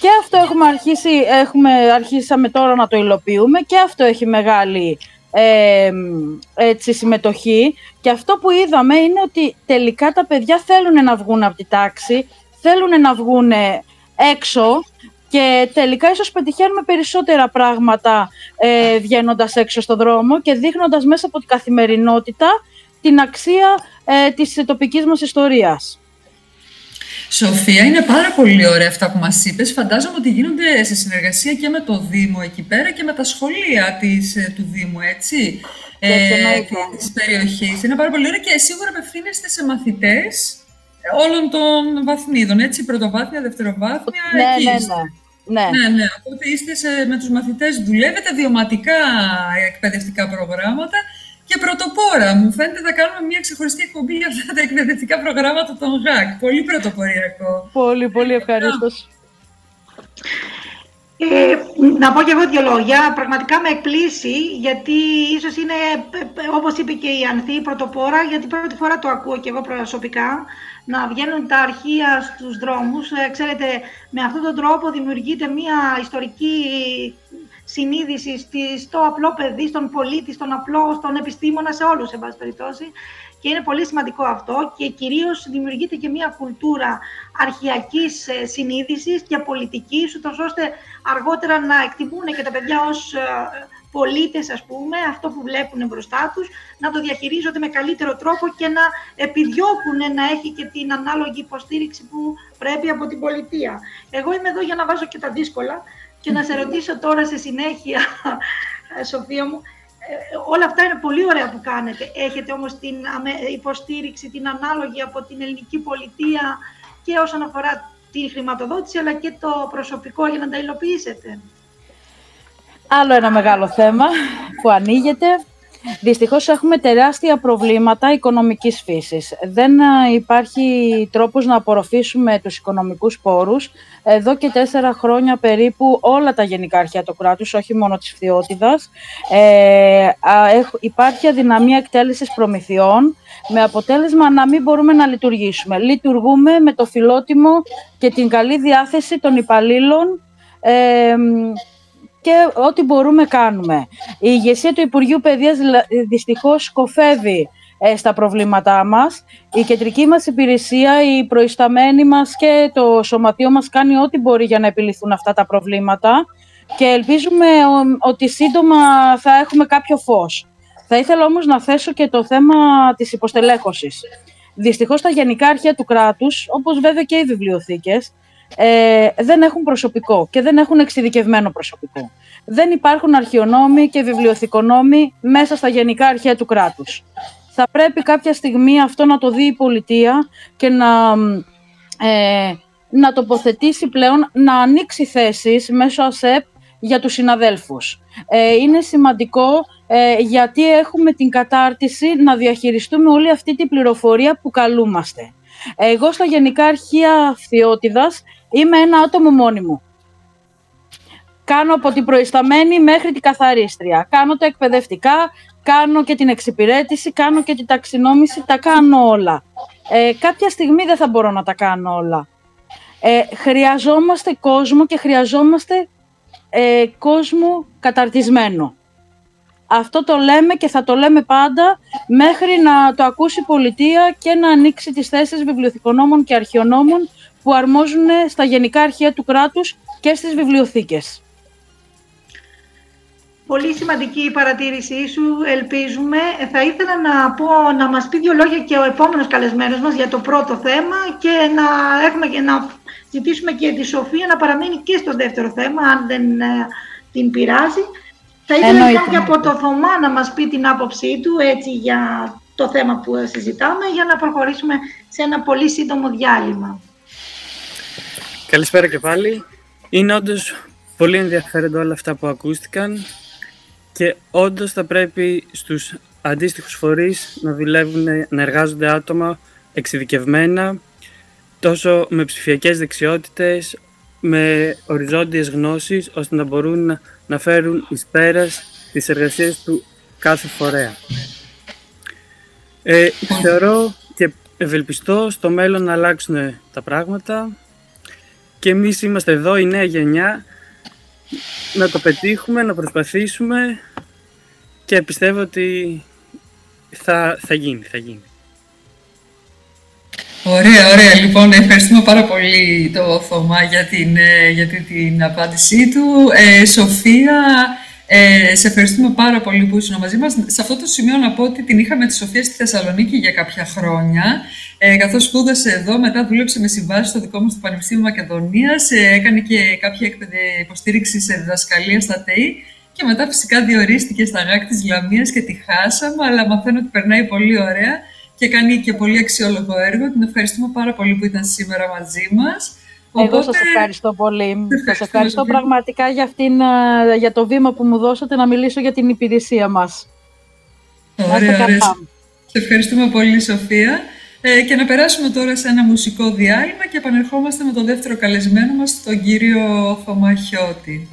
Και 0.00 0.08
αυτό 0.20 0.36
έχουμε 0.36 0.66
αρχίσει, 0.66 1.10
έχουμε 1.28 1.70
αρχίσαμε 1.92 2.48
τώρα 2.48 2.74
να 2.74 2.86
το 2.88 2.96
υλοποιούμε 2.96 3.60
και 3.60 3.78
αυτό 3.78 4.04
έχει 4.04 4.26
μεγάλη 4.26 4.98
ε, 5.30 5.92
έτσι, 6.54 6.92
συμμετοχή 6.92 7.74
και 8.00 8.10
αυτό 8.10 8.38
που 8.40 8.50
είδαμε 8.50 8.96
είναι 8.96 9.20
ότι 9.24 9.56
τελικά 9.66 10.12
τα 10.12 10.26
παιδιά 10.26 10.58
θέλουν 10.66 11.04
να 11.04 11.16
βγουν 11.16 11.42
από 11.42 11.56
τη 11.56 11.64
τάξη, 11.64 12.28
θέλουν 12.60 13.00
να 13.00 13.14
βγουν 13.14 13.52
έξω 14.32 14.82
και 15.28 15.70
τελικά 15.74 16.10
ίσως 16.10 16.32
πετυχαίνουμε 16.32 16.82
περισσότερα 16.82 17.48
πράγματα 17.48 18.28
ε, 18.56 18.98
βγαίνοντας 18.98 19.56
έξω 19.56 19.80
στον 19.80 19.96
δρόμο 19.96 20.40
και 20.40 20.54
δείχνοντας 20.54 21.04
μέσα 21.04 21.26
από 21.26 21.38
την 21.38 21.48
καθημερινότητα 21.48 22.46
την 23.00 23.20
αξία 23.20 23.78
ε, 24.04 24.30
της 24.30 24.62
τοπικής 24.66 25.06
μας 25.06 25.20
ιστορίας. 25.20 26.00
Σοφία, 27.28 27.84
είναι 27.84 28.02
πάρα 28.02 28.32
πολύ 28.32 28.66
ωραία 28.66 28.88
αυτά 28.88 29.10
που 29.10 29.18
μας 29.18 29.44
είπες. 29.44 29.72
Φαντάζομαι 29.72 30.14
ότι 30.18 30.30
γίνονται 30.30 30.84
σε 30.84 30.94
συνεργασία 30.94 31.54
και 31.54 31.68
με 31.68 31.80
το 31.80 31.98
Δήμο 32.10 32.40
εκεί 32.44 32.62
πέρα 32.62 32.90
και 32.90 33.02
με 33.02 33.12
τα 33.12 33.24
σχολεία 33.24 33.96
της, 34.00 34.36
ε, 34.36 34.52
του 34.56 34.66
Δήμου, 34.72 35.00
έτσι, 35.00 35.60
ε, 35.98 36.10
της 36.98 37.12
περιοχής. 37.12 37.82
Είναι 37.82 37.96
πάρα 37.96 38.10
πολύ 38.10 38.26
ωραία 38.26 38.40
και 38.40 38.58
σίγουρα 38.58 38.88
απευθύνεστε 38.88 39.48
σε 39.48 39.64
μαθητές 39.64 40.56
όλων 41.24 41.50
των 41.50 42.04
βαθμίδων, 42.04 42.58
έτσι, 42.58 42.84
πρωτοβάθμια, 42.84 43.40
δευτεροβάθμια, 43.40 44.22
ναι, 44.34 44.42
εκεί. 44.42 44.64
Ναι, 44.64 44.72
ναι. 44.72 45.02
Ναι. 45.48 45.66
ναι, 45.78 45.88
ναι. 45.96 46.06
Οπότε 46.18 46.48
είστε 46.52 46.74
σε, 46.74 46.88
με 47.08 47.16
τους 47.18 47.28
μαθητές, 47.28 47.76
δουλεύετε 47.76 48.34
βιωματικά 48.34 48.98
εκπαιδευτικά 49.68 50.28
προγράμματα 50.28 50.98
και 51.56 51.64
πρωτοπόρα. 51.64 52.34
Μου 52.34 52.52
φαίνεται 52.52 52.80
θα 52.86 52.92
κάνουμε 52.98 53.20
μια 53.30 53.40
ξεχωριστή 53.40 53.82
εκπομπή 53.82 54.14
για 54.20 54.28
αυτά 54.32 54.52
τα 54.54 54.60
εκπαιδευτικά 54.66 55.20
προγράμματα 55.24 55.72
των 55.80 55.90
ΓΑΚ. 56.04 56.28
Πολύ 56.44 56.62
πρωτοποριακό. 56.70 57.50
Πολύ, 57.72 58.08
πολύ 58.16 58.34
ευχαρίστως. 58.40 59.08
Ε, 61.18 61.56
να 61.98 62.12
πω 62.12 62.22
και 62.22 62.34
εγώ 62.36 62.44
δύο 62.48 62.62
λόγια. 62.70 63.12
Πραγματικά 63.14 63.60
με 63.60 63.68
εκπλήσει, 63.68 64.36
γιατί 64.66 64.96
ίσως 65.36 65.56
είναι, 65.56 65.78
όπως 66.58 66.78
είπε 66.78 66.92
και 66.92 67.10
η 67.20 67.22
Ανθή, 67.30 67.60
πρωτοπόρα, 67.60 68.22
γιατί 68.22 68.46
πρώτη 68.46 68.74
φορά 68.76 68.98
το 68.98 69.08
ακούω 69.08 69.38
και 69.40 69.48
εγώ 69.48 69.60
προσωπικά, 69.60 70.44
να 70.84 71.08
βγαίνουν 71.08 71.48
τα 71.48 71.58
αρχεία 71.58 72.10
στους 72.22 72.58
δρόμους. 72.58 73.10
Ε, 73.10 73.28
ξέρετε, 73.32 73.66
με 74.10 74.20
αυτόν 74.22 74.42
τον 74.42 74.54
τρόπο 74.54 74.90
δημιουργείται 74.90 75.46
μια 75.48 75.78
ιστορική 76.00 76.56
συνείδησης 77.68 78.48
στο 78.84 78.98
απλό 78.98 79.34
παιδί, 79.34 79.68
στον 79.68 79.90
πολίτη, 79.90 80.32
στον 80.32 80.52
απλό, 80.52 80.94
στον 80.94 81.16
επιστήμονα, 81.16 81.72
σε 81.72 81.84
όλους, 81.84 82.08
σε 82.08 82.18
πάση 82.18 82.38
περιπτώσει. 82.38 82.92
Και 83.40 83.48
είναι 83.48 83.62
πολύ 83.62 83.86
σημαντικό 83.86 84.24
αυτό 84.24 84.72
και 84.76 84.88
κυρίως 84.88 85.46
δημιουργείται 85.50 85.96
και 85.96 86.08
μια 86.08 86.34
κουλτούρα 86.38 87.00
αρχιακής 87.38 88.28
ε, 88.28 88.46
συνείδησης 88.46 89.22
και 89.22 89.38
πολιτικής, 89.38 90.16
ούτως 90.16 90.38
ώστε 90.38 90.62
αργότερα 91.02 91.60
να 91.60 91.82
εκτιμούν 91.82 92.24
και 92.36 92.42
τα 92.42 92.50
παιδιά 92.50 92.78
ως 92.88 93.14
ε, 93.14 93.20
πολίτες, 93.90 94.50
ας 94.50 94.62
πούμε, 94.64 94.96
αυτό 95.08 95.28
που 95.28 95.42
βλέπουν 95.42 95.86
μπροστά 95.86 96.32
τους, 96.34 96.48
να 96.78 96.90
το 96.90 97.00
διαχειρίζονται 97.00 97.58
με 97.58 97.68
καλύτερο 97.68 98.16
τρόπο 98.16 98.46
και 98.56 98.68
να 98.68 98.82
επιδιώκουν 99.14 99.98
να 100.14 100.24
έχει 100.24 100.50
και 100.50 100.64
την 100.64 100.92
ανάλογη 100.92 101.40
υποστήριξη 101.40 102.02
που 102.08 102.34
πρέπει 102.58 102.88
από 102.90 103.06
την 103.06 103.20
πολιτεία. 103.20 103.80
Εγώ 104.10 104.32
είμαι 104.32 104.48
εδώ 104.48 104.60
για 104.60 104.74
να 104.74 104.86
βάζω 104.86 105.06
και 105.06 105.18
τα 105.18 105.30
δύσκολα 105.30 105.82
Και 106.26 106.32
να 106.32 106.42
σε 106.42 106.54
ρωτήσω 106.54 106.98
τώρα 106.98 107.26
σε 107.26 107.36
συνέχεια, 107.36 108.00
Σοφία 109.10 109.44
μου, 109.48 109.62
ε, 109.98 110.36
όλα 110.46 110.64
αυτά 110.64 110.84
είναι 110.84 110.98
πολύ 111.00 111.24
ωραία 111.24 111.50
που 111.50 111.60
κάνετε. 111.62 112.12
Έχετε 112.14 112.52
όμως 112.52 112.78
την 112.78 112.94
υποστήριξη, 113.52 114.30
την 114.30 114.48
ανάλογη 114.48 115.02
από 115.02 115.22
την 115.22 115.40
ελληνική 115.40 115.78
πολιτεία 115.78 116.58
και 117.02 117.18
όσον 117.18 117.42
αφορά 117.42 117.92
τη 118.12 118.30
χρηματοδότηση 118.30 118.98
αλλά 118.98 119.12
και 119.12 119.32
το 119.40 119.68
προσωπικό 119.70 120.26
για 120.26 120.38
να 120.38 120.48
τα 120.48 120.58
υλοποιήσετε. 120.58 121.38
Άλλο 122.88 123.14
ένα 123.14 123.30
μεγάλο 123.30 123.68
θέμα 123.68 124.04
που 124.62 124.70
ανοίγεται. 124.70 125.26
Δυστυχώς 126.00 126.48
έχουμε 126.48 126.78
τεράστια 126.78 127.38
προβλήματα 127.38 128.12
οικονομικής 128.12 128.82
φύσης. 128.82 129.34
Δεν 129.42 129.72
υπάρχει 130.12 131.08
τρόπος 131.12 131.46
να 131.46 131.56
απορροφήσουμε 131.56 132.40
τους 132.42 132.56
οικονομικούς 132.56 133.20
πόρους. 133.20 133.70
Εδώ 134.02 134.36
και 134.36 134.50
τέσσερα 134.52 134.92
χρόνια 134.92 135.36
περίπου 135.36 135.98
όλα 136.00 136.34
τα 136.34 136.42
γενικά 136.42 136.78
αρχαία 136.78 137.02
του 137.02 137.16
κράτους, 137.16 137.54
όχι 137.54 137.74
μόνο 137.74 137.98
της 137.98 138.12
φθιότητας, 138.12 138.90
ε, 139.30 140.08
υπάρχει 140.80 141.26
αδυναμία 141.26 141.76
εκτέλεσης 141.76 142.34
προμηθειών, 142.34 143.16
με 143.48 143.62
αποτέλεσμα 143.62 144.30
να 144.30 144.48
μην 144.48 144.62
μπορούμε 144.62 144.92
να 144.92 145.06
λειτουργήσουμε. 145.06 145.78
Λειτουργούμε 145.78 146.58
με 146.58 146.72
το 146.72 146.84
φιλότιμο 146.84 147.50
και 147.98 148.10
την 148.10 148.28
καλή 148.28 148.58
διάθεση 148.58 149.18
των 149.18 149.36
υπαλλήλων 149.36 150.20
ε, 150.60 151.14
και 152.26 152.60
ό,τι 152.60 152.82
μπορούμε 152.82 153.24
κάνουμε. 153.24 153.86
Η 154.10 154.18
ηγεσία 154.20 154.72
του 154.72 154.80
Υπουργείου 154.80 155.20
Παιδείας 155.20 155.58
δυστυχώς 156.08 156.64
σκοφεύει 156.64 157.48
ε, 157.78 157.96
στα 157.96 158.12
προβλήματά 158.12 158.84
μας. 158.84 159.24
Η 159.52 159.62
κεντρική 159.62 160.06
μας 160.06 160.26
υπηρεσία, 160.26 161.18
η 161.18 161.24
προϊσταμένη 161.24 162.04
μας 162.04 162.36
και 162.36 162.70
το 162.74 163.02
σωματείο 163.02 163.50
μας 163.50 163.68
κάνει 163.68 163.96
ό,τι 163.96 164.18
μπορεί 164.18 164.44
για 164.44 164.58
να 164.58 164.66
επιληθούν 164.66 165.12
αυτά 165.12 165.32
τα 165.32 165.46
προβλήματα 165.46 166.24
και 166.76 166.84
ελπίζουμε 166.84 167.46
ότι 167.98 168.28
σύντομα 168.28 168.76
θα 169.18 169.34
έχουμε 169.36 169.64
κάποιο 169.64 169.96
φως. 169.96 170.46
Θα 170.88 170.98
ήθελα 170.98 171.24
όμως 171.24 171.46
να 171.46 171.60
θέσω 171.60 171.92
και 171.92 172.08
το 172.08 172.24
θέμα 172.24 172.54
της 172.94 173.12
υποστελέχωσης. 173.12 174.02
Δυστυχώς 174.54 175.00
τα 175.00 175.08
γενικά 175.08 175.46
αρχεία 175.48 175.74
του 175.74 175.84
κράτους, 175.84 176.46
όπως 176.48 176.80
βέβαια 176.80 177.02
και 177.02 177.16
οι 177.16 177.24
βιβλιοθήκες, 177.24 178.12
ε, 178.56 179.08
δεν 179.18 179.42
έχουν 179.42 179.62
προσωπικό 179.62 180.28
και 180.30 180.42
δεν 180.42 180.56
έχουν 180.56 180.78
εξειδικευμένο 180.78 181.50
προσωπικό. 181.50 182.10
Δεν 182.44 182.70
υπάρχουν 182.70 183.14
αρχαιονόμοι 183.14 183.88
και 183.88 184.02
βιβλιοθηκονόμοι 184.02 185.14
μέσα 185.20 185.56
στα 185.56 185.68
γενικά 185.68 186.06
αρχαία 186.06 186.36
του 186.36 186.44
κράτους. 186.44 187.04
Θα 187.50 187.68
πρέπει 187.70 188.02
κάποια 188.02 188.32
στιγμή 188.32 188.80
αυτό 188.80 189.04
να 189.04 189.18
το 189.18 189.30
δει 189.30 189.44
η 189.44 189.52
πολιτεία 189.52 190.28
και 190.56 190.68
να, 190.68 191.12
ε, 192.08 192.54
να 192.90 193.12
τοποθετήσει 193.12 193.88
πλέον, 193.88 194.30
να 194.32 194.54
ανοίξει 194.54 195.04
θέσεις 195.04 195.70
μέσω 195.70 196.02
ΑΣΕΠ 196.02 196.44
για 196.80 197.00
τους 197.00 197.12
συναδέλφους. 197.12 198.00
Ε, 198.28 198.54
είναι 198.54 198.80
σημαντικό 198.80 199.64
ε, 199.86 200.16
γιατί 200.18 200.72
έχουμε 200.72 201.12
την 201.12 201.28
κατάρτιση 201.30 202.06
να 202.22 202.36
διαχειριστούμε 202.36 203.10
όλη 203.10 203.30
αυτή 203.30 203.56
την 203.56 203.68
πληροφορία 203.68 204.38
που 204.42 204.50
καλούμαστε. 204.50 205.32
Εγώ 205.76 206.12
στα 206.12 206.24
Γενικά 206.24 206.64
Αρχεία 206.64 207.34
Φθιώτιδας 207.36 208.22
είμαι 208.50 208.78
ένα 208.78 208.98
άτομο 208.98 209.30
μόνιμο. 209.30 209.82
Κάνω 211.44 211.74
από 211.74 211.92
την 211.92 212.04
προϊσταμένη 212.04 212.80
μέχρι 212.80 213.12
την 213.12 213.20
καθαρίστρια. 213.22 214.06
Κάνω 214.10 214.36
τα 214.36 214.46
εκπαιδευτικά, 214.46 215.30
κάνω 215.62 216.04
και 216.04 216.14
την 216.14 216.28
εξυπηρέτηση, 216.28 217.12
κάνω 217.12 217.42
και 217.42 217.54
την 217.54 217.66
ταξινόμηση, 217.66 218.42
τα 218.46 218.58
κάνω 218.58 219.06
όλα. 219.06 219.42
Ε, 219.90 220.12
κάποια 220.18 220.48
στιγμή 220.48 220.84
δεν 220.84 220.96
θα 220.96 221.08
μπορώ 221.08 221.30
να 221.30 221.42
τα 221.42 221.54
κάνω 221.54 221.96
όλα. 221.96 222.28
Ε, 223.00 223.36
χρειαζόμαστε 223.36 224.36
κόσμο 224.40 224.86
και 224.86 224.96
χρειαζόμαστε 224.96 225.88
ε, 226.50 226.84
κόσμο 226.98 227.66
καταρτισμένο. 227.80 228.74
Αυτό 229.66 230.04
το 230.04 230.16
λέμε 230.16 230.54
και 230.54 230.68
θα 230.68 230.84
το 230.84 230.94
λέμε 230.94 231.22
πάντα 231.22 231.78
μέχρι 232.08 232.60
να 232.62 232.94
το 232.94 233.04
ακούσει 233.04 233.40
η 233.40 233.44
πολιτεία 233.44 234.16
και 234.18 234.34
να 234.34 234.48
ανοίξει 234.48 234.92
τις 234.92 235.08
θέσεις 235.08 235.44
βιβλιοθηκονόμων 235.44 236.24
και 236.24 236.34
αρχαιονόμων 236.34 237.08
που 237.46 237.54
αρμόζουν 237.54 238.08
στα 238.28 238.44
γενικά 238.44 238.82
αρχεία 238.82 239.12
του 239.12 239.24
κράτους 239.24 239.76
και 240.00 240.14
στις 240.14 240.34
βιβλιοθήκες. 240.34 241.22
Πολύ 243.46 243.74
σημαντική 243.74 244.20
η 244.20 244.30
παρατήρησή 244.30 245.08
σου, 245.08 245.22
ελπίζουμε. 245.46 246.18
Θα 246.52 246.62
ήθελα 246.62 247.00
να, 247.00 247.30
πω, 247.30 247.72
να 247.78 247.88
μας 247.88 248.08
πει 248.08 248.18
δύο 248.18 248.32
λόγια 248.32 248.58
και 248.58 248.76
ο 248.76 248.84
επόμενος 248.84 249.26
καλεσμένος 249.26 249.80
μας 249.80 249.94
για 249.94 250.08
το 250.08 250.18
πρώτο 250.18 250.56
θέμα 250.56 250.96
και 251.18 251.34
να, 251.54 251.66
έχουμε, 252.06 252.26
και 252.26 252.40
να 252.40 252.68
ζητήσουμε 253.10 253.52
και 253.52 253.72
τη 253.72 253.84
Σοφία 253.84 254.26
να 254.26 254.36
παραμείνει 254.36 254.76
και 254.76 254.96
στο 254.96 255.12
δεύτερο 255.14 255.50
θέμα, 255.50 255.82
αν 255.82 256.06
δεν 256.06 256.40
ε, 256.40 256.66
την 257.12 257.30
πειράζει. 257.30 257.84
Θα 258.46 258.56
ήθελα 258.56 258.90
λοιπόν 258.90 259.10
και 259.10 259.16
από 259.16 259.40
το 259.40 259.50
Θωμά 259.54 259.98
να 260.00 260.10
μας 260.10 260.32
πει 260.34 260.48
την 260.48 260.66
άποψή 260.66 261.20
του 261.22 261.32
έτσι 261.38 261.70
για 261.70 262.00
το 262.54 262.68
θέμα 262.68 263.00
που 263.04 263.12
συζητάμε 263.32 263.84
για 263.94 264.04
να 264.04 264.16
προχωρήσουμε 264.16 264.74
σε 265.08 265.22
ένα 265.22 265.40
πολύ 265.40 265.70
σύντομο 265.70 266.10
διάλειμμα. 266.10 266.80
Καλησπέρα 268.50 268.88
και 268.88 268.98
πάλι. 268.98 269.44
Είναι 269.88 270.14
όντως 270.14 270.54
πολύ 270.96 271.16
ενδιαφέροντα 271.16 271.80
όλα 271.80 271.92
αυτά 271.92 272.14
που 272.14 272.26
ακούστηκαν 272.26 273.04
και 273.92 274.16
όντως 274.30 274.72
θα 274.72 274.84
πρέπει 274.84 275.46
στους 275.52 275.94
αντίστοιχους 276.22 276.74
φορείς 276.74 277.38
να 277.42 277.54
δουλεύουν, 277.54 278.04
να 278.28 278.42
εργάζονται 278.42 278.90
άτομα 278.90 279.38
εξειδικευμένα 279.72 280.78
τόσο 281.60 282.06
με 282.10 282.24
ψηφιακές 282.24 282.78
δεξιότητες 282.78 283.78
με 284.20 284.76
οριζόντιες 284.86 285.50
γνώσεις 285.50 286.10
ώστε 286.14 286.34
να 286.34 286.44
μπορούν 286.44 286.98
να, 287.26 287.38
φέρουν 287.38 287.86
εις 287.88 288.06
πέρας 288.10 288.62
τις 288.92 289.08
εργασίες 289.08 289.62
του 289.62 289.84
κάθε 290.18 290.48
φορέα. 290.48 290.96
Ε, 292.82 293.08
θεωρώ 293.42 293.94
και 294.14 294.30
ευελπιστώ 294.56 295.30
στο 295.30 295.50
μέλλον 295.50 295.82
να 295.82 295.92
αλλάξουν 295.92 296.60
τα 296.72 296.82
πράγματα 296.82 297.56
και 298.66 298.72
εμείς 298.72 299.02
είμαστε 299.02 299.32
εδώ 299.32 299.56
η 299.56 299.64
νέα 299.64 299.84
γενιά 299.84 300.44
να 301.74 301.88
το 301.88 301.98
πετύχουμε, 301.98 302.62
να 302.62 302.74
προσπαθήσουμε 302.74 303.78
και 304.84 305.02
πιστεύω 305.02 305.40
ότι 305.40 306.02
θα, 306.90 307.38
θα 307.46 307.54
γίνει, 307.54 307.82
θα 307.90 307.98
γίνει. 307.98 308.22
Ωραία, 310.44 310.92
ωραία. 310.92 311.14
Λοιπόν, 311.14 311.52
ευχαριστούμε 311.52 312.02
πάρα 312.02 312.24
πολύ 312.24 312.90
το 312.94 313.20
Θωμά 313.20 313.62
για 313.62 313.84
την, 313.84 314.16
ε, 314.16 314.50
για 314.50 314.66
την 314.66 315.22
απάντησή 315.22 315.88
του. 315.88 316.30
Ε, 316.34 316.64
Σοφία, 316.64 317.42
ε, 318.06 318.54
σε 318.54 318.66
ευχαριστούμε 318.66 319.10
πάρα 319.10 319.40
πολύ 319.40 319.64
που 319.64 319.78
ήσουν 319.78 319.96
μαζί 319.98 320.16
μας. 320.16 320.36
Σε 320.46 320.60
αυτό 320.60 320.76
το 320.76 320.86
σημείο 320.86 321.16
να 321.16 321.32
πω 321.32 321.42
ότι 321.42 321.62
την 321.62 321.78
είχαμε 321.78 322.06
τη 322.06 322.14
Σοφία 322.14 322.44
στη 322.44 322.54
Θεσσαλονίκη 322.54 323.16
για 323.16 323.32
κάποια 323.32 323.64
χρόνια. 323.64 324.40
Ε, 324.78 324.96
καθώς 324.96 325.24
σπούδασε 325.24 325.70
εδώ, 325.70 325.98
μετά 325.98 326.26
δούλεψε 326.26 326.60
με 326.60 326.68
συμβάσεις 326.68 327.08
στο 327.08 327.20
δικό 327.20 327.40
μας 327.40 327.52
το 327.52 327.58
Πανεπιστήμιο 327.62 328.02
Μακεδονίας, 328.02 328.90
ε, 328.90 328.96
έκανε 328.96 329.40
και 329.40 329.76
κάποια 329.80 330.10
υποστήριξη 330.60 331.20
σε 331.20 331.34
διδασκαλία 331.36 332.00
στα 332.00 332.22
ΤΕΙ 332.24 332.56
και 332.92 333.04
μετά 333.04 333.26
φυσικά 333.26 333.64
διορίστηκε 333.64 334.24
στα 334.24 334.42
ΓΑΚ 334.42 334.66
της 334.66 334.84
Λαμίας 334.84 335.30
και 335.30 335.40
τη 335.40 335.60
χάσαμε, 335.66 336.24
αλλά 336.26 336.46
μαθαίνω 336.46 336.78
ότι 336.78 336.88
περνάει 336.88 337.24
πολύ 337.24 337.60
ωραία 337.60 338.00
και 338.36 338.48
κάνει 338.48 338.80
και 338.80 338.92
πολύ 338.92 339.18
αξιόλογο 339.18 339.78
έργο. 339.78 340.12
Την 340.12 340.22
ευχαριστούμε 340.22 340.68
πάρα 340.72 340.94
πολύ 340.94 341.14
που 341.14 341.24
ήταν 341.24 341.44
σήμερα 341.44 341.88
μαζί 341.88 342.28
μας. 342.30 342.75
Εγώ 343.24 343.42
σας 343.42 343.60
ευχαριστώ 343.60 344.12
πολύ. 344.12 344.56
Σας 344.86 345.00
ευχαριστώ 345.00 345.44
πραγματικά 345.44 346.08
για, 346.08 346.24
αυτήν, 346.24 346.60
για 347.18 347.32
το 347.32 347.46
βήμα 347.46 347.72
που 347.72 347.84
μου 347.84 347.98
δώσατε 347.98 348.36
να 348.36 348.46
μιλήσω 348.46 348.80
για 348.80 348.92
την 348.92 349.08
υπηρεσία 349.08 349.68
μας. 349.68 350.08
Ωραία, 351.34 351.62
ωραία. 351.62 351.78
Σε 352.46 352.58
ευχαριστούμε 352.58 353.06
πολύ, 353.06 353.40
Σοφία. 353.40 354.00
Ε, 354.40 354.62
και 354.62 354.76
να 354.76 354.84
περάσουμε 354.84 355.28
τώρα 355.28 355.56
σε 355.56 355.68
ένα 355.68 355.84
μουσικό 355.84 356.30
διάλειμμα 356.30 356.86
και 356.90 356.96
επανερχόμαστε 356.96 357.64
με 357.64 357.72
το 357.72 357.84
δεύτερο 357.84 358.16
καλεσμένο 358.16 358.74
μας, 358.74 359.02
τον 359.04 359.22
κύριο 359.22 359.98
Θωμαχιώτη. 360.04 361.08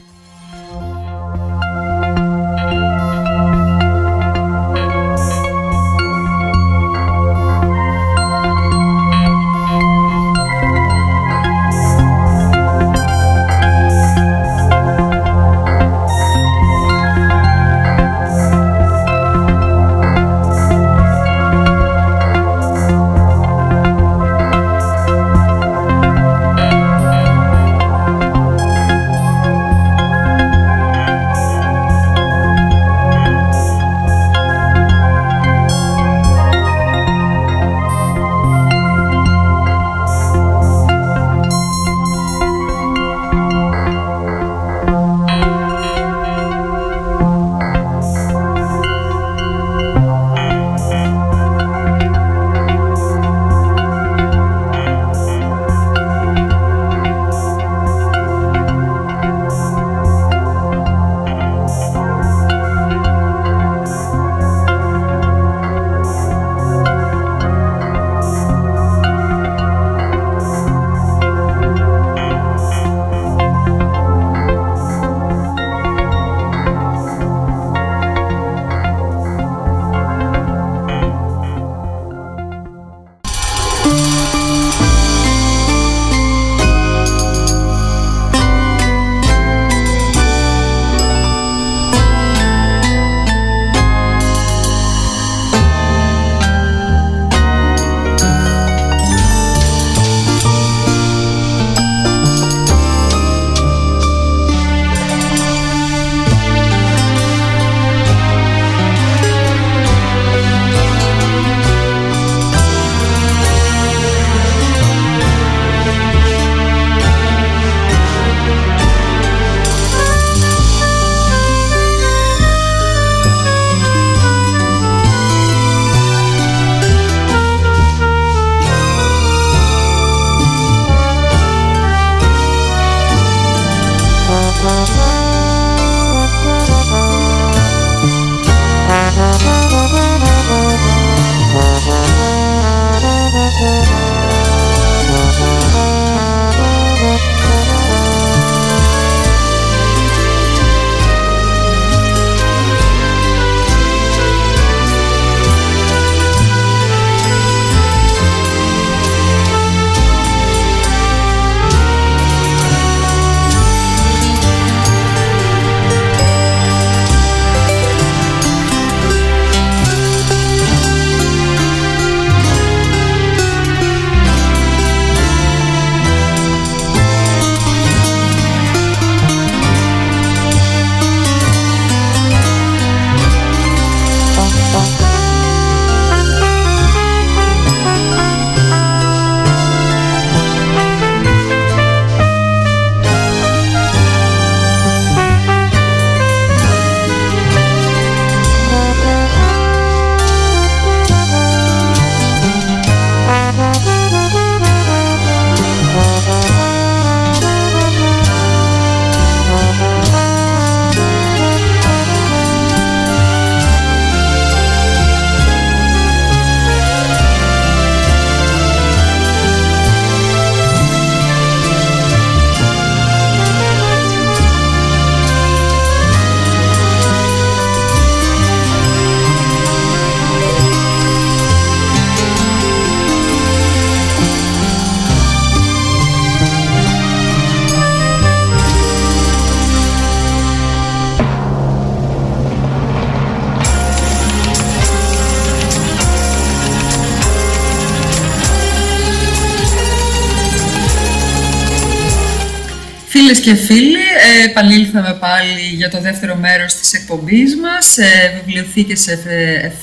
Και 253.44 253.56
φίλοι, 253.56 254.00
ε, 254.40 254.44
επανήλθαμε 254.50 255.18
πάλι 255.20 255.62
για 255.76 255.90
το 255.90 256.02
δεύτερο 256.02 256.36
μέρος 256.36 256.76
της 256.76 256.94
εκπομπής 256.94 257.56
μας, 257.56 257.98
ε, 257.98 258.34
βιβλιοθήκες 258.36 259.08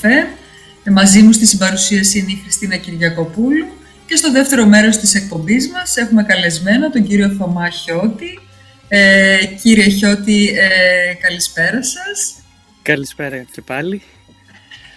FM. 0.01 0.27
Ε, 0.83 0.91
μαζί 0.91 1.21
μου 1.21 1.31
στη 1.31 1.45
συμπαρουσίαση 1.45 2.19
είναι 2.19 2.31
η 2.31 2.39
Χριστίνα 2.43 2.75
Κυριακοπούλου 2.75 3.67
και 4.05 4.15
στο 4.15 4.31
δεύτερο 4.31 4.65
μέρος 4.65 4.97
της 4.97 5.15
εκπομπής 5.15 5.69
μας 5.69 5.97
έχουμε 5.97 6.23
καλεσμένο 6.23 6.89
τον 6.89 7.07
κύριο 7.07 7.29
Θωμά 7.29 7.69
Χιώτη. 7.69 8.39
Ε, 8.87 9.37
κύριε 9.61 9.89
Χιώτη, 9.89 10.47
ε, 10.47 11.13
καλησπέρα 11.13 11.83
σας. 11.83 12.35
Καλησπέρα 12.81 13.45
και 13.51 13.61
πάλι. 13.61 14.01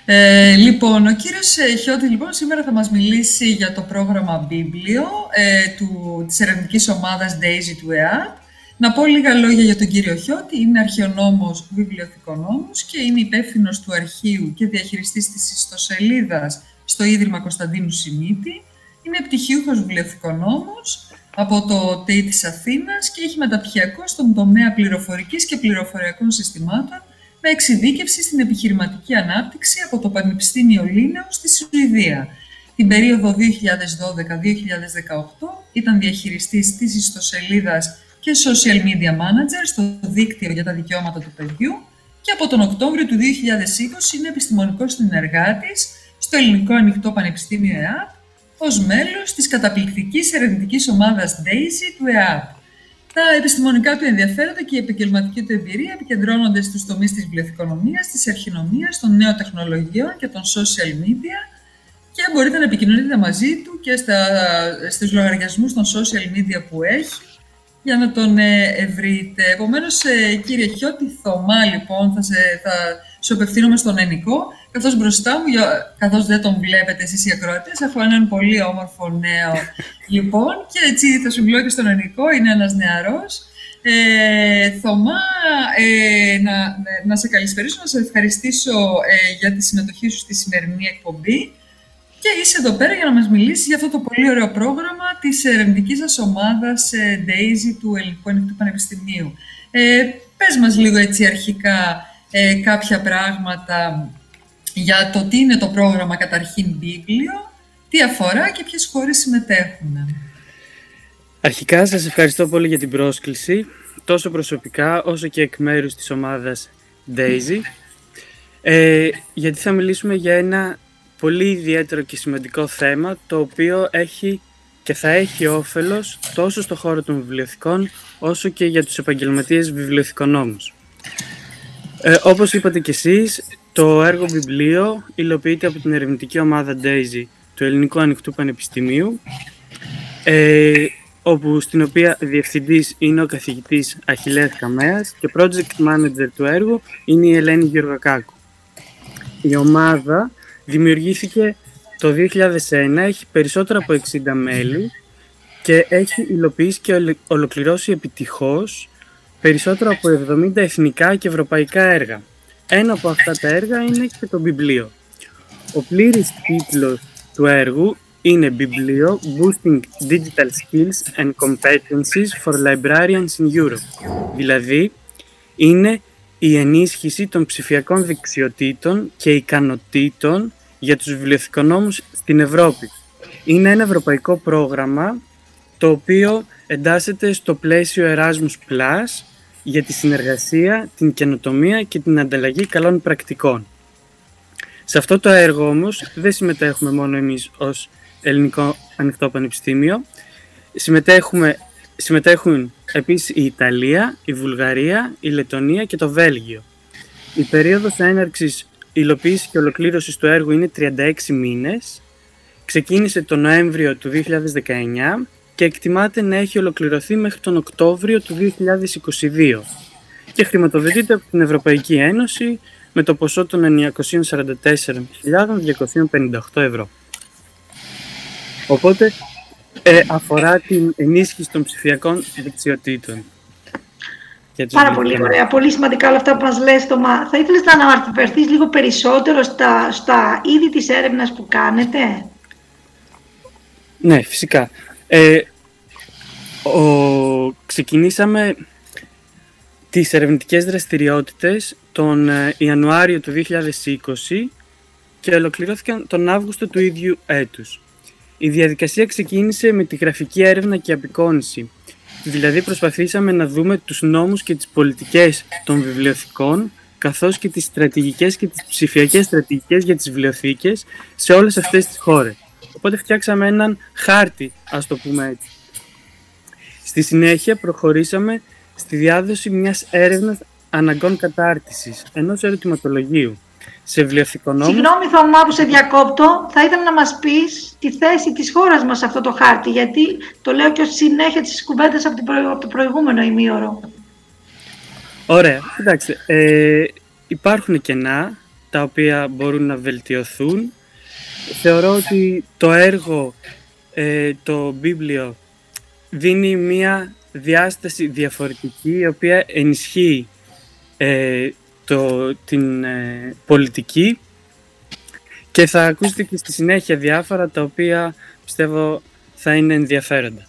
Ε, 0.05 0.55
λοιπόν, 0.55 1.07
ο 1.07 1.15
κύριος 1.15 1.57
ε, 1.57 1.77
Χιώτη 1.77 2.09
λοιπόν, 2.09 2.33
σήμερα 2.33 2.63
θα 2.63 2.73
μας 2.73 2.91
μιλήσει 2.91 3.51
για 3.51 3.73
το 3.73 3.81
πρόγραμμα 3.83 4.47
Μπίμπλιο 4.49 5.07
ε, 5.31 5.69
του, 5.77 6.25
της 6.29 6.41
ερευνητικής 6.41 6.89
ομάδας 6.89 7.39
Daisy 7.41 7.77
του 7.81 7.91
ΕΑΤ. 7.91 8.43
Να 8.77 8.93
πω 8.93 9.07
λίγα 9.07 9.35
λόγια 9.35 9.65
για 9.65 9.77
τον 9.77 9.89
κύριο 9.89 10.15
Χιώτη. 10.15 10.61
Είναι 10.61 10.81
αρχαιονόμος, 10.81 11.67
βιβλιοθηκονόμος 11.71 12.83
και 12.85 13.01
είναι 13.01 13.21
υπεύθυνο 13.21 13.71
του 13.85 13.95
αρχείου 13.95 14.55
και 14.55 14.67
διαχειριστής 14.67 15.33
της 15.33 15.53
ιστοσελίδας 15.53 16.63
στο 16.85 17.05
Ίδρυμα 17.05 17.41
Κωνσταντίνου 17.41 17.91
Σιμίτη. 17.91 18.63
Είναι 19.03 19.19
πτυχίουχος 19.27 19.79
βιβλιοθηκονόμος 19.79 21.11
από 21.37 21.67
το 21.67 22.03
ΤΕΙ 22.07 22.25
της 22.25 22.45
Αθήνας 22.45 23.11
και 23.11 23.23
έχει 23.25 23.39
μεταπτυχιακό 23.39 24.07
στον 24.07 24.35
τομέα 24.35 24.75
πληροφορικής 24.75 25.47
και 25.47 25.57
πληροφοριακών 25.57 26.31
συστημάτων 26.31 27.03
με 27.41 27.51
εξειδίκευση 27.51 28.23
στην 28.23 28.41
επιχειρηματική 28.41 29.15
ανάπτυξη 29.15 29.79
από 29.87 29.99
το 29.99 30.09
Πανεπιστήμιο 30.11 30.85
Λίνεο 30.85 31.27
στη 31.29 31.49
Σουηδία. 31.49 32.29
Την 32.77 32.89
περίοδο 32.89 33.35
2012-2018 33.39 33.39
ήταν 35.73 35.99
διαχειριστής 35.99 36.77
της 36.77 36.95
ιστοσελίδας 36.95 37.99
και 38.25 38.33
social 38.47 38.79
media 38.89 39.13
manager 39.23 39.63
στο 39.65 39.83
δίκτυο 40.01 40.53
για 40.53 40.65
τα 40.65 40.73
δικαιώματα 40.73 41.21
του 41.21 41.33
παιδιού 41.37 41.73
και 42.21 42.33
από 42.33 42.49
τον 42.49 42.61
Οκτώβριο 42.61 43.07
του 43.07 43.17
2020 43.17 44.15
είναι 44.15 44.29
επιστημονικός 44.29 44.93
συνεργάτης 44.93 45.89
στο 46.19 46.37
Ελληνικό 46.37 46.75
Ανοιχτό 46.75 47.13
Πανεπιστήμιο 47.13 47.81
ΕΑΠ 47.81 48.11
ως 48.59 48.85
μέλος 48.87 49.35
της 49.35 49.49
καταπληκτικής 49.49 50.33
ερευνητικής 50.33 50.89
ομάδας 50.89 51.43
DAISY 51.45 51.89
του 51.99 52.07
ΕΑΠ. 52.07 52.45
Τα 53.15 53.23
επιστημονικά 53.39 53.97
του 53.97 54.05
ενδιαφέροντα 54.05 54.63
και 54.65 54.77
η 54.77 54.79
επαγγελματική 54.79 55.43
του 55.43 55.53
εμπειρία 55.53 55.93
επικεντρώνονται 55.93 56.63
στους 56.63 56.87
τομείς 56.87 57.13
της 57.13 57.25
βιβλιοθηκονομίας, 57.25 58.09
της 58.09 58.29
αρχινομίας, 58.29 59.01
των 59.01 59.17
νέων 59.17 59.37
τεχνολογιών 59.37 60.17
και 60.19 60.29
των 60.29 60.43
social 60.43 60.93
media 61.05 61.39
και 62.13 62.23
μπορείτε 62.33 62.59
να 62.59 62.65
επικοινωνείτε 62.65 63.17
μαζί 63.17 63.63
του 63.63 63.81
και 63.81 63.97
στα, 63.97 64.19
στους 64.91 65.13
λογαριασμούς 65.13 65.73
των 65.73 65.85
social 65.85 66.37
media 66.37 66.65
που 66.71 66.83
έχει 66.83 67.34
για 67.85 67.97
να 67.97 68.13
τον 68.13 68.39
ε, 68.39 68.87
βρείτε. 68.97 69.43
Επομένως, 69.53 70.05
ε, 70.05 70.35
κύριε 70.35 70.67
Χιώτη 70.67 71.05
Θωμά, 71.23 71.65
λοιπόν, 71.73 72.13
θα, 72.15 72.23
σε, 72.23 72.35
θα 72.63 72.73
σου 73.21 73.35
απευθύνομαι 73.35 73.77
στον 73.77 73.99
Ενικό, 73.99 74.53
καθώς 74.71 74.97
μπροστά 74.97 75.33
μου, 75.39 75.45
καθώς 75.99 76.27
δεν 76.27 76.41
τον 76.41 76.55
βλέπετε 76.59 77.03
εσείς 77.03 77.27
οι 77.27 77.31
ακροατές, 77.33 77.81
έχω 77.81 78.01
έναν 78.01 78.29
πολύ 78.29 78.63
όμορφο 78.63 79.09
νέο, 79.09 79.53
λοιπόν, 80.15 80.55
και 80.73 80.79
έτσι 80.91 81.21
θα 81.23 81.31
σου 81.31 81.43
μιλώ 81.43 81.63
και 81.63 81.69
στον 81.69 81.87
Ενικό, 81.87 82.31
είναι 82.31 82.53
ένας 82.53 82.75
νεαρός. 82.75 83.43
Ε, 83.87 84.71
Θωμά, 84.71 85.21
ε, 85.79 86.39
να, 86.39 86.77
να 87.05 87.17
σε 87.17 87.29
καλησπερίσω, 87.29 87.77
να 87.81 87.87
σε 87.87 87.99
ευχαριστήσω 87.99 88.73
ε, 89.11 89.37
για 89.39 89.53
τη 89.53 89.63
συμμετοχή 89.63 90.09
σου 90.09 90.19
στη 90.19 90.35
σημερινή 90.35 90.87
εκπομπή. 90.87 91.53
Και 92.25 92.41
είσαι 92.41 92.57
εδώ 92.61 92.73
πέρα 92.77 92.95
για 92.95 93.05
να 93.05 93.13
μας 93.13 93.29
μιλήσεις 93.29 93.67
για 93.67 93.77
αυτό 93.77 93.91
το 93.91 93.99
πολύ 93.99 94.31
ωραίο 94.31 94.51
πρόγραμμα 94.51 95.09
της 95.21 95.45
ερευνητικής 95.45 95.99
σας 95.99 96.19
ομάδας 96.19 96.93
ε, 96.93 97.25
Daisy 97.29 97.77
του 97.81 97.97
Ελληνικού 97.97 98.31
Ανοιχτού 98.31 98.55
Πανεπιστημίου. 98.55 99.35
Ε, 99.71 99.81
πες 100.37 100.57
μας 100.61 100.77
λίγο 100.77 100.97
έτσι 100.97 101.27
αρχικά 101.27 102.07
ε, 102.31 102.55
κάποια 102.55 103.01
πράγματα 103.01 104.09
για 104.75 105.11
το 105.13 105.25
τι 105.25 105.39
είναι 105.39 105.57
το 105.57 105.69
πρόγραμμα 105.69 106.17
καταρχήν 106.17 106.67
Μπίμπλιο, 106.69 107.53
τι 107.89 108.03
αφορά 108.03 108.51
και 108.51 108.65
ποιες 108.65 108.89
χώρες 108.93 109.19
συμμετέχουν. 109.19 110.17
Αρχικά 111.41 111.87
σας 111.87 112.07
ευχαριστώ 112.07 112.49
πολύ 112.49 112.69
για 112.69 112.79
την 112.79 112.91
πρόσκληση, 112.91 113.67
τόσο 114.05 114.31
προσωπικά 114.31 115.03
όσο 115.03 115.29
και 115.29 115.43
εκ 115.43 115.57
μέρους 115.57 115.95
της 115.95 116.11
ομάδας 116.11 116.71
Daisy, 117.17 117.61
ε, 118.63 119.09
γιατί 119.35 119.59
θα 119.59 119.73
μιλήσουμε 119.73 120.15
για 120.15 120.35
ένα 120.35 120.79
πολύ 121.25 121.51
ιδιαίτερο 121.51 122.03
και 122.03 122.17
σημαντικό 122.17 122.67
θέμα, 122.67 123.17
το 123.27 123.39
οποίο 123.39 123.89
έχει 123.91 124.41
και 124.83 124.95
θα 124.95 125.09
έχει 125.09 125.47
όφελος 125.47 126.19
τόσο 126.35 126.63
στο 126.63 126.75
χώρο 126.75 127.03
των 127.03 127.15
βιβλιοθηκών, 127.15 127.89
όσο 128.19 128.49
και 128.49 128.65
για 128.65 128.85
τους 128.85 128.99
επαγγελματίες 128.99 129.73
βιβλιοθηκονόμους. 129.73 130.75
Ε, 132.03 132.15
όπως 132.23 132.53
είπατε 132.53 132.81
κι 132.81 132.91
εσείς, 132.91 133.43
το 133.73 134.05
έργο 134.05 134.27
βιβλίο 134.27 135.05
υλοποιείται 135.15 135.67
από 135.67 135.79
την 135.79 135.93
ερευνητική 135.93 136.39
ομάδα 136.39 136.77
DAISY 136.83 137.25
του 137.55 137.65
Ελληνικού 137.65 138.01
Ανοιχτού 138.01 138.35
Πανεπιστημίου, 138.35 139.21
ε, 140.25 140.87
όπου 141.23 141.61
στην 141.61 141.83
οποία 141.83 142.17
διευθυντής 142.21 142.95
είναι 142.99 143.23
ο 143.23 143.27
καθηγητής 143.27 143.99
Αχιλέας 144.05 144.57
Καμέας 144.59 145.15
και 145.21 145.31
project 145.39 145.87
manager 145.89 146.29
του 146.37 146.45
έργου 146.45 146.83
είναι 147.05 147.27
η 147.27 147.37
Ελένη 147.37 147.65
Γεωργακάκου. 147.65 148.35
Η 149.43 149.57
ομάδα 149.57 150.31
Δημιουργήθηκε 150.65 151.57
το 151.99 152.15
2001, 152.69 152.97
έχει 152.97 153.27
περισσότερα 153.33 153.79
από 153.79 153.95
60 154.13 154.21
μέλη 154.35 154.91
και 155.63 155.87
έχει 155.89 156.23
υλοποιήσει 156.23 156.81
και 156.81 157.17
ολοκληρώσει 157.27 157.93
επιτυχώς 157.93 158.89
περισσότερο 159.41 159.91
από 159.91 160.09
70 160.31 160.57
εθνικά 160.57 161.17
και 161.17 161.29
ευρωπαϊκά 161.29 161.83
έργα. 161.83 162.23
Ένα 162.69 162.93
από 162.93 163.09
αυτά 163.09 163.33
τα 163.33 163.49
έργα 163.49 163.83
είναι 163.83 164.07
και 164.21 164.27
το 164.27 164.41
βιβλίο. 164.41 164.91
Ο 165.75 165.83
πλήρης 165.83 166.29
τίτλος 166.47 167.01
του 167.35 167.47
έργου 167.47 167.97
είναι 168.23 168.49
βιβλίο 168.49 169.21
Boosting 169.23 169.81
Digital 170.11 170.49
Skills 170.61 171.21
and 171.21 171.31
Competencies 171.45 172.31
for 172.45 172.53
Librarians 172.53 173.39
in 173.39 173.63
Europe. 173.63 173.89
Δηλαδή, 174.37 174.93
είναι 175.57 176.01
η 176.47 176.57
ενίσχυση 176.57 177.27
των 177.27 177.47
ψηφιακών 177.47 178.05
δεξιοτήτων 178.05 179.13
και 179.17 179.35
ικανοτήτων 179.35 180.53
για 180.79 180.97
τους 180.97 181.07
βιβλιοθηκονόμους 181.07 182.03
στην 182.13 182.41
Ευρώπη. 182.41 182.91
Είναι 183.45 183.71
ένα 183.71 183.83
ευρωπαϊκό 183.83 184.37
πρόγραμμα 184.37 185.17
το 185.79 185.91
οποίο 185.91 186.47
εντάσσεται 186.67 187.33
στο 187.33 187.55
πλαίσιο 187.55 188.15
Erasmus 188.17 188.73
Plus 188.73 189.25
για 189.63 189.83
τη 189.83 189.93
συνεργασία, 189.93 190.89
την 190.97 191.13
καινοτομία 191.13 191.83
και 191.83 191.99
την 191.99 192.19
ανταλλαγή 192.19 192.67
καλών 192.67 193.01
πρακτικών. 193.01 193.67
Σε 194.85 194.99
αυτό 194.99 195.21
το 195.21 195.29
έργο 195.29 195.69
όμως 195.69 196.11
δεν 196.15 196.33
συμμετέχουμε 196.33 196.91
μόνο 196.91 197.17
εμείς 197.17 197.51
ως 197.57 197.89
Ελληνικό 198.23 198.77
Ανοιχτό 198.97 199.31
Πανεπιστήμιο. 199.31 200.05
Συμμετέχουμε, 200.75 201.57
συμμετέχουν 201.97 202.73
επίσης 202.95 203.29
η 203.29 203.45
Ιταλία, 203.45 204.17
η 204.25 204.33
Βουλγαρία, 204.33 205.15
η 205.21 205.29
Λετωνία 205.29 205.85
και 205.85 205.97
το 205.97 206.09
Βέλγιο. 206.09 206.63
Η 207.35 207.43
περίοδος 207.43 207.99
έναρξης 207.99 208.69
υλοποίησης 208.93 209.47
και 209.47 209.59
ολοκλήρωσης 209.59 210.17
του 210.17 210.27
έργου 210.27 210.51
είναι 210.51 210.71
36 210.77 211.29
μήνες. 211.29 212.03
Ξεκίνησε 212.65 213.23
τον 213.23 213.41
Νοέμβριο 213.41 213.97
του 213.97 214.11
2019 214.11 215.27
και 215.55 215.65
εκτιμάται 215.65 216.23
να 216.23 216.37
έχει 216.37 216.59
ολοκληρωθεί 216.59 217.17
μέχρι 217.17 217.41
τον 217.41 217.57
Οκτώβριο 217.57 218.21
του 218.21 218.35
2022 218.35 219.63
και 220.33 220.45
χρηματοδοτείται 220.45 221.15
από 221.15 221.25
την 221.31 221.41
Ευρωπαϊκή 221.41 221.95
Ένωση 221.95 222.61
με 222.93 223.03
το 223.03 223.15
ποσό 223.15 223.47
των 223.47 223.93
944.258 223.95 226.41
ευρώ. 226.55 226.89
Οπότε 228.67 229.13
ε, 229.83 230.03
αφορά 230.07 230.61
την 230.61 230.93
ενίσχυση 230.97 231.51
των 231.51 231.63
ψηφιακών 231.63 232.25
δεξιοτήτων. 232.43 233.25
Πάρα 234.73 234.91
πολύ 234.91 235.23
ωραία. 235.23 235.47
Πολύ 235.47 235.71
σημαντικά 235.71 236.09
όλα 236.09 236.17
αυτά 236.17 236.37
που 236.37 236.45
μας 236.45 236.59
λες, 236.59 236.87
Τωμά. 236.87 237.29
Θα 237.29 237.39
ήθελες 237.39 237.63
να 237.65 237.73
αναφερθείς 237.73 238.51
λίγο 238.51 238.69
περισσότερο 238.69 239.43
στα, 239.43 239.93
στα 239.93 240.41
είδη 240.45 240.71
της 240.71 240.89
έρευνας 240.89 241.33
που 241.33 241.47
κάνετε; 241.49 242.27
Ναι, 243.99 244.23
φυσικά. 244.23 244.71
Ε, 245.07 245.39
ο, 246.63 247.53
ξεκινήσαμε 247.67 248.57
τις 249.91 250.13
ερευνητικές 250.13 250.65
δραστηριότητες 250.65 251.77
τον 251.93 252.29
ε, 252.29 252.55
Ιανουάριο 252.59 253.21
του 253.21 253.33
2020 253.33 253.53
και 255.21 255.35
ολοκληρώθηκαν 255.35 256.07
τον 256.07 256.29
Αύγουστο 256.29 256.69
του 256.69 256.81
ίδιου 256.81 257.19
έτους. 257.27 257.84
Η 258.39 258.49
διαδικασία 258.49 259.07
ξεκίνησε 259.07 259.73
με 259.73 259.85
τη 259.85 259.97
γραφική 259.97 260.43
έρευνα 260.43 260.77
και 260.77 260.93
απεικόνηση. 260.93 261.71
Δηλαδή 262.25 262.63
προσπαθήσαμε 262.63 263.33
να 263.33 263.47
δούμε 263.47 263.79
τους 263.79 264.03
νόμους 264.03 264.43
και 264.43 264.55
τις 264.55 264.69
πολιτικές 264.69 265.45
των 265.65 265.83
βιβλιοθηκών 265.83 266.73
καθώς 266.99 267.39
και 267.39 267.49
τις 267.49 267.65
στρατηγικές 267.65 268.37
και 268.37 268.47
τις 268.47 268.65
ψηφιακές 268.69 269.25
στρατηγικές 269.25 269.85
για 269.85 269.97
τις 269.97 270.05
βιβλιοθήκες 270.11 270.85
σε 271.15 271.33
όλες 271.33 271.57
αυτές 271.57 271.87
τις 271.87 271.99
χώρες. 271.99 272.37
Οπότε 272.77 272.97
φτιάξαμε 272.97 273.47
έναν 273.47 273.79
χάρτη, 273.93 274.53
ας 274.71 274.87
το 274.87 274.97
πούμε 274.97 275.27
έτσι. 275.29 275.49
Στη 276.85 277.03
συνέχεια 277.03 277.57
προχωρήσαμε 277.57 278.43
στη 278.75 278.97
διάδοση 278.97 279.51
μιας 279.51 279.87
έρευνας 279.91 280.39
αναγκών 280.71 281.17
κατάρτισης, 281.17 282.05
ενός 282.13 282.43
ερωτηματολογίου 282.43 283.39
σε 283.85 284.03
βιβλιοθηκονόμους. 284.03 284.67
Συγγνώμη 284.67 285.07
Θωμά 285.07 285.45
που 285.45 285.53
σε 285.53 285.65
διακόπτω, 285.65 286.47
θα 286.53 286.65
ήθελα 286.65 286.83
να 286.83 286.93
μας 286.93 287.19
πεις 287.21 287.77
τη 287.79 287.93
θέση 287.93 288.33
της 288.33 288.53
χώρας 288.53 288.85
μας 288.85 288.99
σε 288.99 289.05
αυτό 289.05 289.21
το 289.21 289.33
χάρτη, 289.33 289.71
γιατί 289.71 290.17
το 290.43 290.53
λέω 290.53 290.73
και 290.73 290.83
ως 290.83 290.95
συνέχεια 290.95 291.41
της 291.41 291.65
κουβέντας 291.65 292.07
από, 292.07 292.23
από 292.51 292.61
το 292.61 292.67
προηγούμενο 292.67 293.23
ημίωρο. 293.23 293.81
Ωραία, 295.27 295.61
κοιτάξτε, 295.77 296.17
ε, 296.27 296.85
υπάρχουν 297.29 297.81
κενά 297.81 298.39
τα 298.71 298.83
οποία 298.83 299.29
μπορούν 299.29 299.67
να 299.67 299.77
βελτιωθούν. 299.77 300.73
Θεωρώ 301.63 301.95
ότι 301.95 302.45
το 302.57 302.73
έργο, 302.73 303.35
ε, 303.95 304.33
το 304.43 304.73
βιβλίο, 304.81 305.37
δίνει 306.11 306.57
μία 306.57 307.15
διάσταση 307.33 308.07
διαφορετική 308.07 308.99
η 308.99 309.07
οποία 309.07 309.45
ενισχύει 309.47 310.29
ε, 310.97 311.49
το, 311.85 312.35
την 312.35 312.85
ε, 312.85 313.37
πολιτική 313.47 314.19
και 315.51 315.67
θα 315.67 315.85
ακούσετε 315.85 316.23
και 316.23 316.37
στη 316.37 316.53
συνέχεια 316.53 316.97
διάφορα 316.97 317.49
τα 317.49 317.63
οποία 317.63 318.15
πιστεύω 318.45 319.03
θα 319.35 319.55
είναι 319.55 319.75
ενδιαφέροντα. 319.75 320.47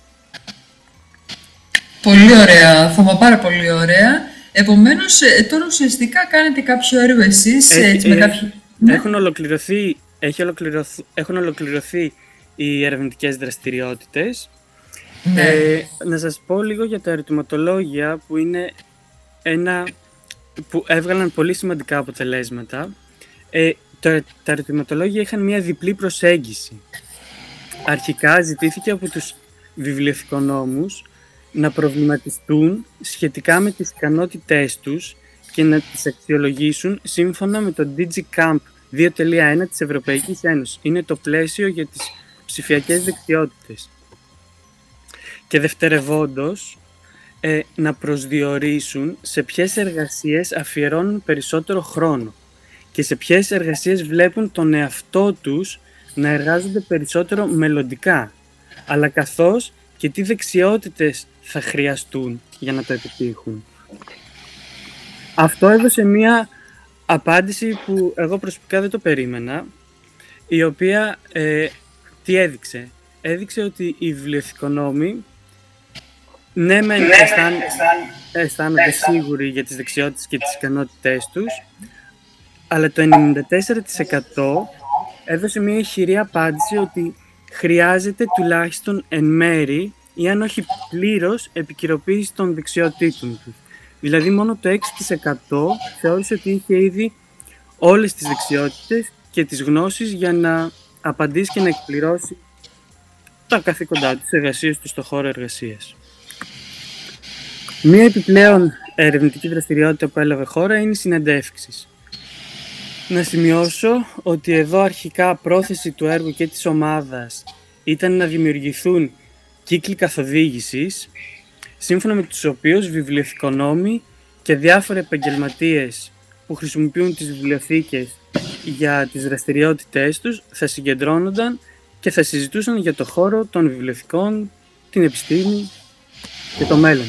Πολύ 2.01 2.37
ωραία, 2.37 2.89
θα 2.89 3.17
πάρα 3.17 3.37
πολύ 3.37 3.71
ωραία. 3.71 4.33
Επομένως, 4.51 5.21
ε, 5.21 5.43
τώρα 5.49 5.65
ουσιαστικά 5.65 6.25
κάνετε 6.29 6.61
κάποιο 6.61 6.99
έργο 6.99 7.21
εσείς, 7.21 7.75
έτσι, 7.77 8.07
με 8.07 8.15
κάποιο... 8.15 8.51
Ναι. 8.77 8.93
Έχουν 8.93 9.13
ολοκληρωθεί, 9.13 9.97
έχει 10.19 10.43
έχουν 11.13 11.37
ολοκληρωθεί 11.37 12.13
οι 12.55 12.85
ερευνητικές 12.85 13.37
δραστηριότητες 13.37 14.49
ναι. 15.33 15.41
Ε, 15.41 15.87
να 16.05 16.17
σας 16.17 16.41
πω 16.45 16.61
λίγο 16.61 16.83
για 16.83 16.99
τα 16.99 17.11
ερωτηματολόγια 17.11 18.19
που 18.27 18.37
είναι 18.37 18.71
ένα 19.41 19.87
που 20.69 20.83
έβγαλαν 20.87 21.33
πολύ 21.33 21.53
σημαντικά 21.53 21.97
αποτελέσματα. 21.97 22.89
Ε, 23.49 23.71
το, 23.99 24.21
τα 24.43 24.51
ερωτηματολόγια 24.51 25.21
είχαν 25.21 25.43
μια 25.43 25.59
διπλή 25.59 25.93
προσέγγιση. 25.93 26.81
Αρχικά 27.85 28.41
ζητήθηκε 28.41 28.91
από 28.91 29.09
τους 29.09 29.35
βιβλιοθηκονόμους 29.75 31.03
να 31.51 31.71
προβληματιστούν 31.71 32.85
σχετικά 33.01 33.59
με 33.59 33.71
τις 33.71 33.89
ικανότητές 33.89 34.79
τους 34.79 35.15
και 35.51 35.63
να 35.63 35.79
τις 35.79 36.05
αξιολογήσουν 36.05 36.99
σύμφωνα 37.03 37.59
με 37.59 37.71
το 37.71 37.87
DigiCamp 37.97 38.57
2.1 38.91 39.67
της 39.69 39.81
Ευρωπαϊκής 39.81 40.43
Ένωσης. 40.43 40.79
Είναι 40.81 41.03
το 41.03 41.15
πλαίσιο 41.15 41.67
για 41.67 41.85
τις 41.85 42.01
ψηφιακές 42.45 43.03
δεξιότητες 43.03 43.89
και 45.47 45.59
δευτερευόντως 45.59 46.77
ε, 47.47 47.65
να 47.75 47.93
προσδιορίσουν 47.93 49.17
σε 49.21 49.43
ποιες 49.43 49.77
εργασίες 49.77 50.51
αφιερώνουν 50.53 51.23
περισσότερο 51.23 51.81
χρόνο 51.81 52.33
και 52.91 53.01
σε 53.01 53.15
ποιες 53.15 53.51
εργασίες 53.51 54.03
βλέπουν 54.03 54.51
τον 54.51 54.73
εαυτό 54.73 55.33
τους 55.33 55.79
να 56.13 56.29
εργάζονται 56.29 56.79
περισσότερο 56.79 57.45
μελλοντικά, 57.45 58.31
αλλά 58.85 59.07
καθώς 59.07 59.73
και 59.97 60.09
τι 60.09 60.21
δεξιότητες 60.21 61.27
θα 61.41 61.61
χρειαστούν 61.61 62.41
για 62.59 62.73
να 62.73 62.83
το 62.83 62.93
επιτύχουν. 62.93 63.63
Αυτό 65.35 65.69
έδωσε 65.69 66.03
μία 66.03 66.49
απάντηση 67.05 67.79
που 67.85 68.13
εγώ 68.15 68.37
προσωπικά 68.37 68.81
δεν 68.81 68.89
το 68.89 68.99
περίμενα, 68.99 69.65
η 70.47 70.63
οποία 70.63 71.19
ε, 71.31 71.67
τι 72.23 72.35
έδειξε; 72.35 72.89
Έδειξε 73.21 73.61
ότι 73.61 73.95
οι 73.99 74.13
βιβλιοθηκονόμοι 74.13 75.23
ναι, 76.57 76.81
μεν 76.81 77.01
ναι, 77.01 77.15
αισθάνονται 78.31 78.91
σίγουροι 78.91 79.47
για 79.47 79.63
τις 79.63 79.75
δεξιότητες 79.75 80.27
και 80.27 80.37
τις 80.37 80.53
ικανότητές 80.55 81.29
τους, 81.33 81.63
αλλά 82.67 82.91
το 82.91 83.01
94% 83.01 84.67
έδωσε 85.25 85.59
μια 85.59 85.77
ισχυρή 85.77 86.17
απάντηση 86.17 86.77
ότι 86.77 87.15
χρειάζεται 87.51 88.25
τουλάχιστον 88.35 89.05
εν 89.09 89.23
μέρη 89.23 89.93
ή 90.13 90.29
αν 90.29 90.41
όχι 90.41 90.65
πλήρως 90.89 91.49
επικυροποίηση 91.53 92.33
των 92.33 92.53
δεξιοτήτων 92.53 93.39
τους. 93.43 93.53
Δηλαδή 93.99 94.29
μόνο 94.29 94.57
το 94.61 94.69
6% 94.69 94.77
θεώρησε 96.01 96.33
ότι 96.33 96.49
είχε 96.49 96.83
ήδη 96.83 97.13
όλες 97.77 98.13
τις 98.13 98.27
δεξιότητες 98.27 99.11
και 99.31 99.45
τις 99.45 99.61
γνώσεις 99.61 100.11
για 100.11 100.33
να 100.33 100.71
απαντήσει 101.01 101.51
και 101.51 101.61
να 101.61 101.67
εκπληρώσει 101.67 102.37
τα 103.47 103.59
καθήκοντά 103.59 104.13
του, 104.13 104.19
τις 104.19 104.31
εργασίες 104.31 104.79
του 104.79 104.87
στο 104.87 105.03
χώρο 105.03 105.27
εργασίας. 105.27 105.95
Μία 107.87 108.03
επιπλέον 108.03 108.71
ερευνητική 108.95 109.47
δραστηριότητα 109.47 110.07
που 110.07 110.19
έλαβε 110.19 110.43
χώρα 110.43 110.79
είναι 110.79 110.89
οι 110.89 110.95
συνεντεύξεις. 110.95 111.87
Να 113.07 113.23
σημειώσω 113.23 113.89
ότι 114.23 114.53
εδώ 114.53 114.79
αρχικά 114.79 115.35
πρόθεση 115.35 115.91
του 115.91 116.05
έργου 116.05 116.31
και 116.31 116.47
της 116.47 116.65
ομάδας 116.65 117.43
ήταν 117.83 118.11
να 118.17 118.25
δημιουργηθούν 118.25 119.11
κύκλοι 119.63 119.95
καθοδήγησης, 119.95 121.09
σύμφωνα 121.77 122.13
με 122.13 122.23
τους 122.23 122.43
οποίους 122.45 122.87
βιβλιοθηκονόμοι 122.89 124.01
και 124.41 124.55
διάφοροι 124.55 124.99
επαγγελματίες 124.99 126.11
που 126.47 126.55
χρησιμοποιούν 126.55 127.15
τις 127.15 127.27
βιβλιοθήκες 127.27 128.07
για 128.63 129.09
τις 129.11 129.23
δραστηριότητές 129.23 130.19
τους 130.19 130.43
θα 130.51 130.67
συγκεντρώνονταν 130.67 131.59
και 131.99 132.11
θα 132.11 132.23
συζητούσαν 132.23 132.77
για 132.77 132.93
το 132.93 133.05
χώρο 133.05 133.45
των 133.45 133.69
βιβλιοθηκών, 133.69 134.51
την 134.89 135.03
επιστήμη 135.03 135.69
και 136.57 136.65
το 136.65 136.75
μέλλον. 136.75 137.07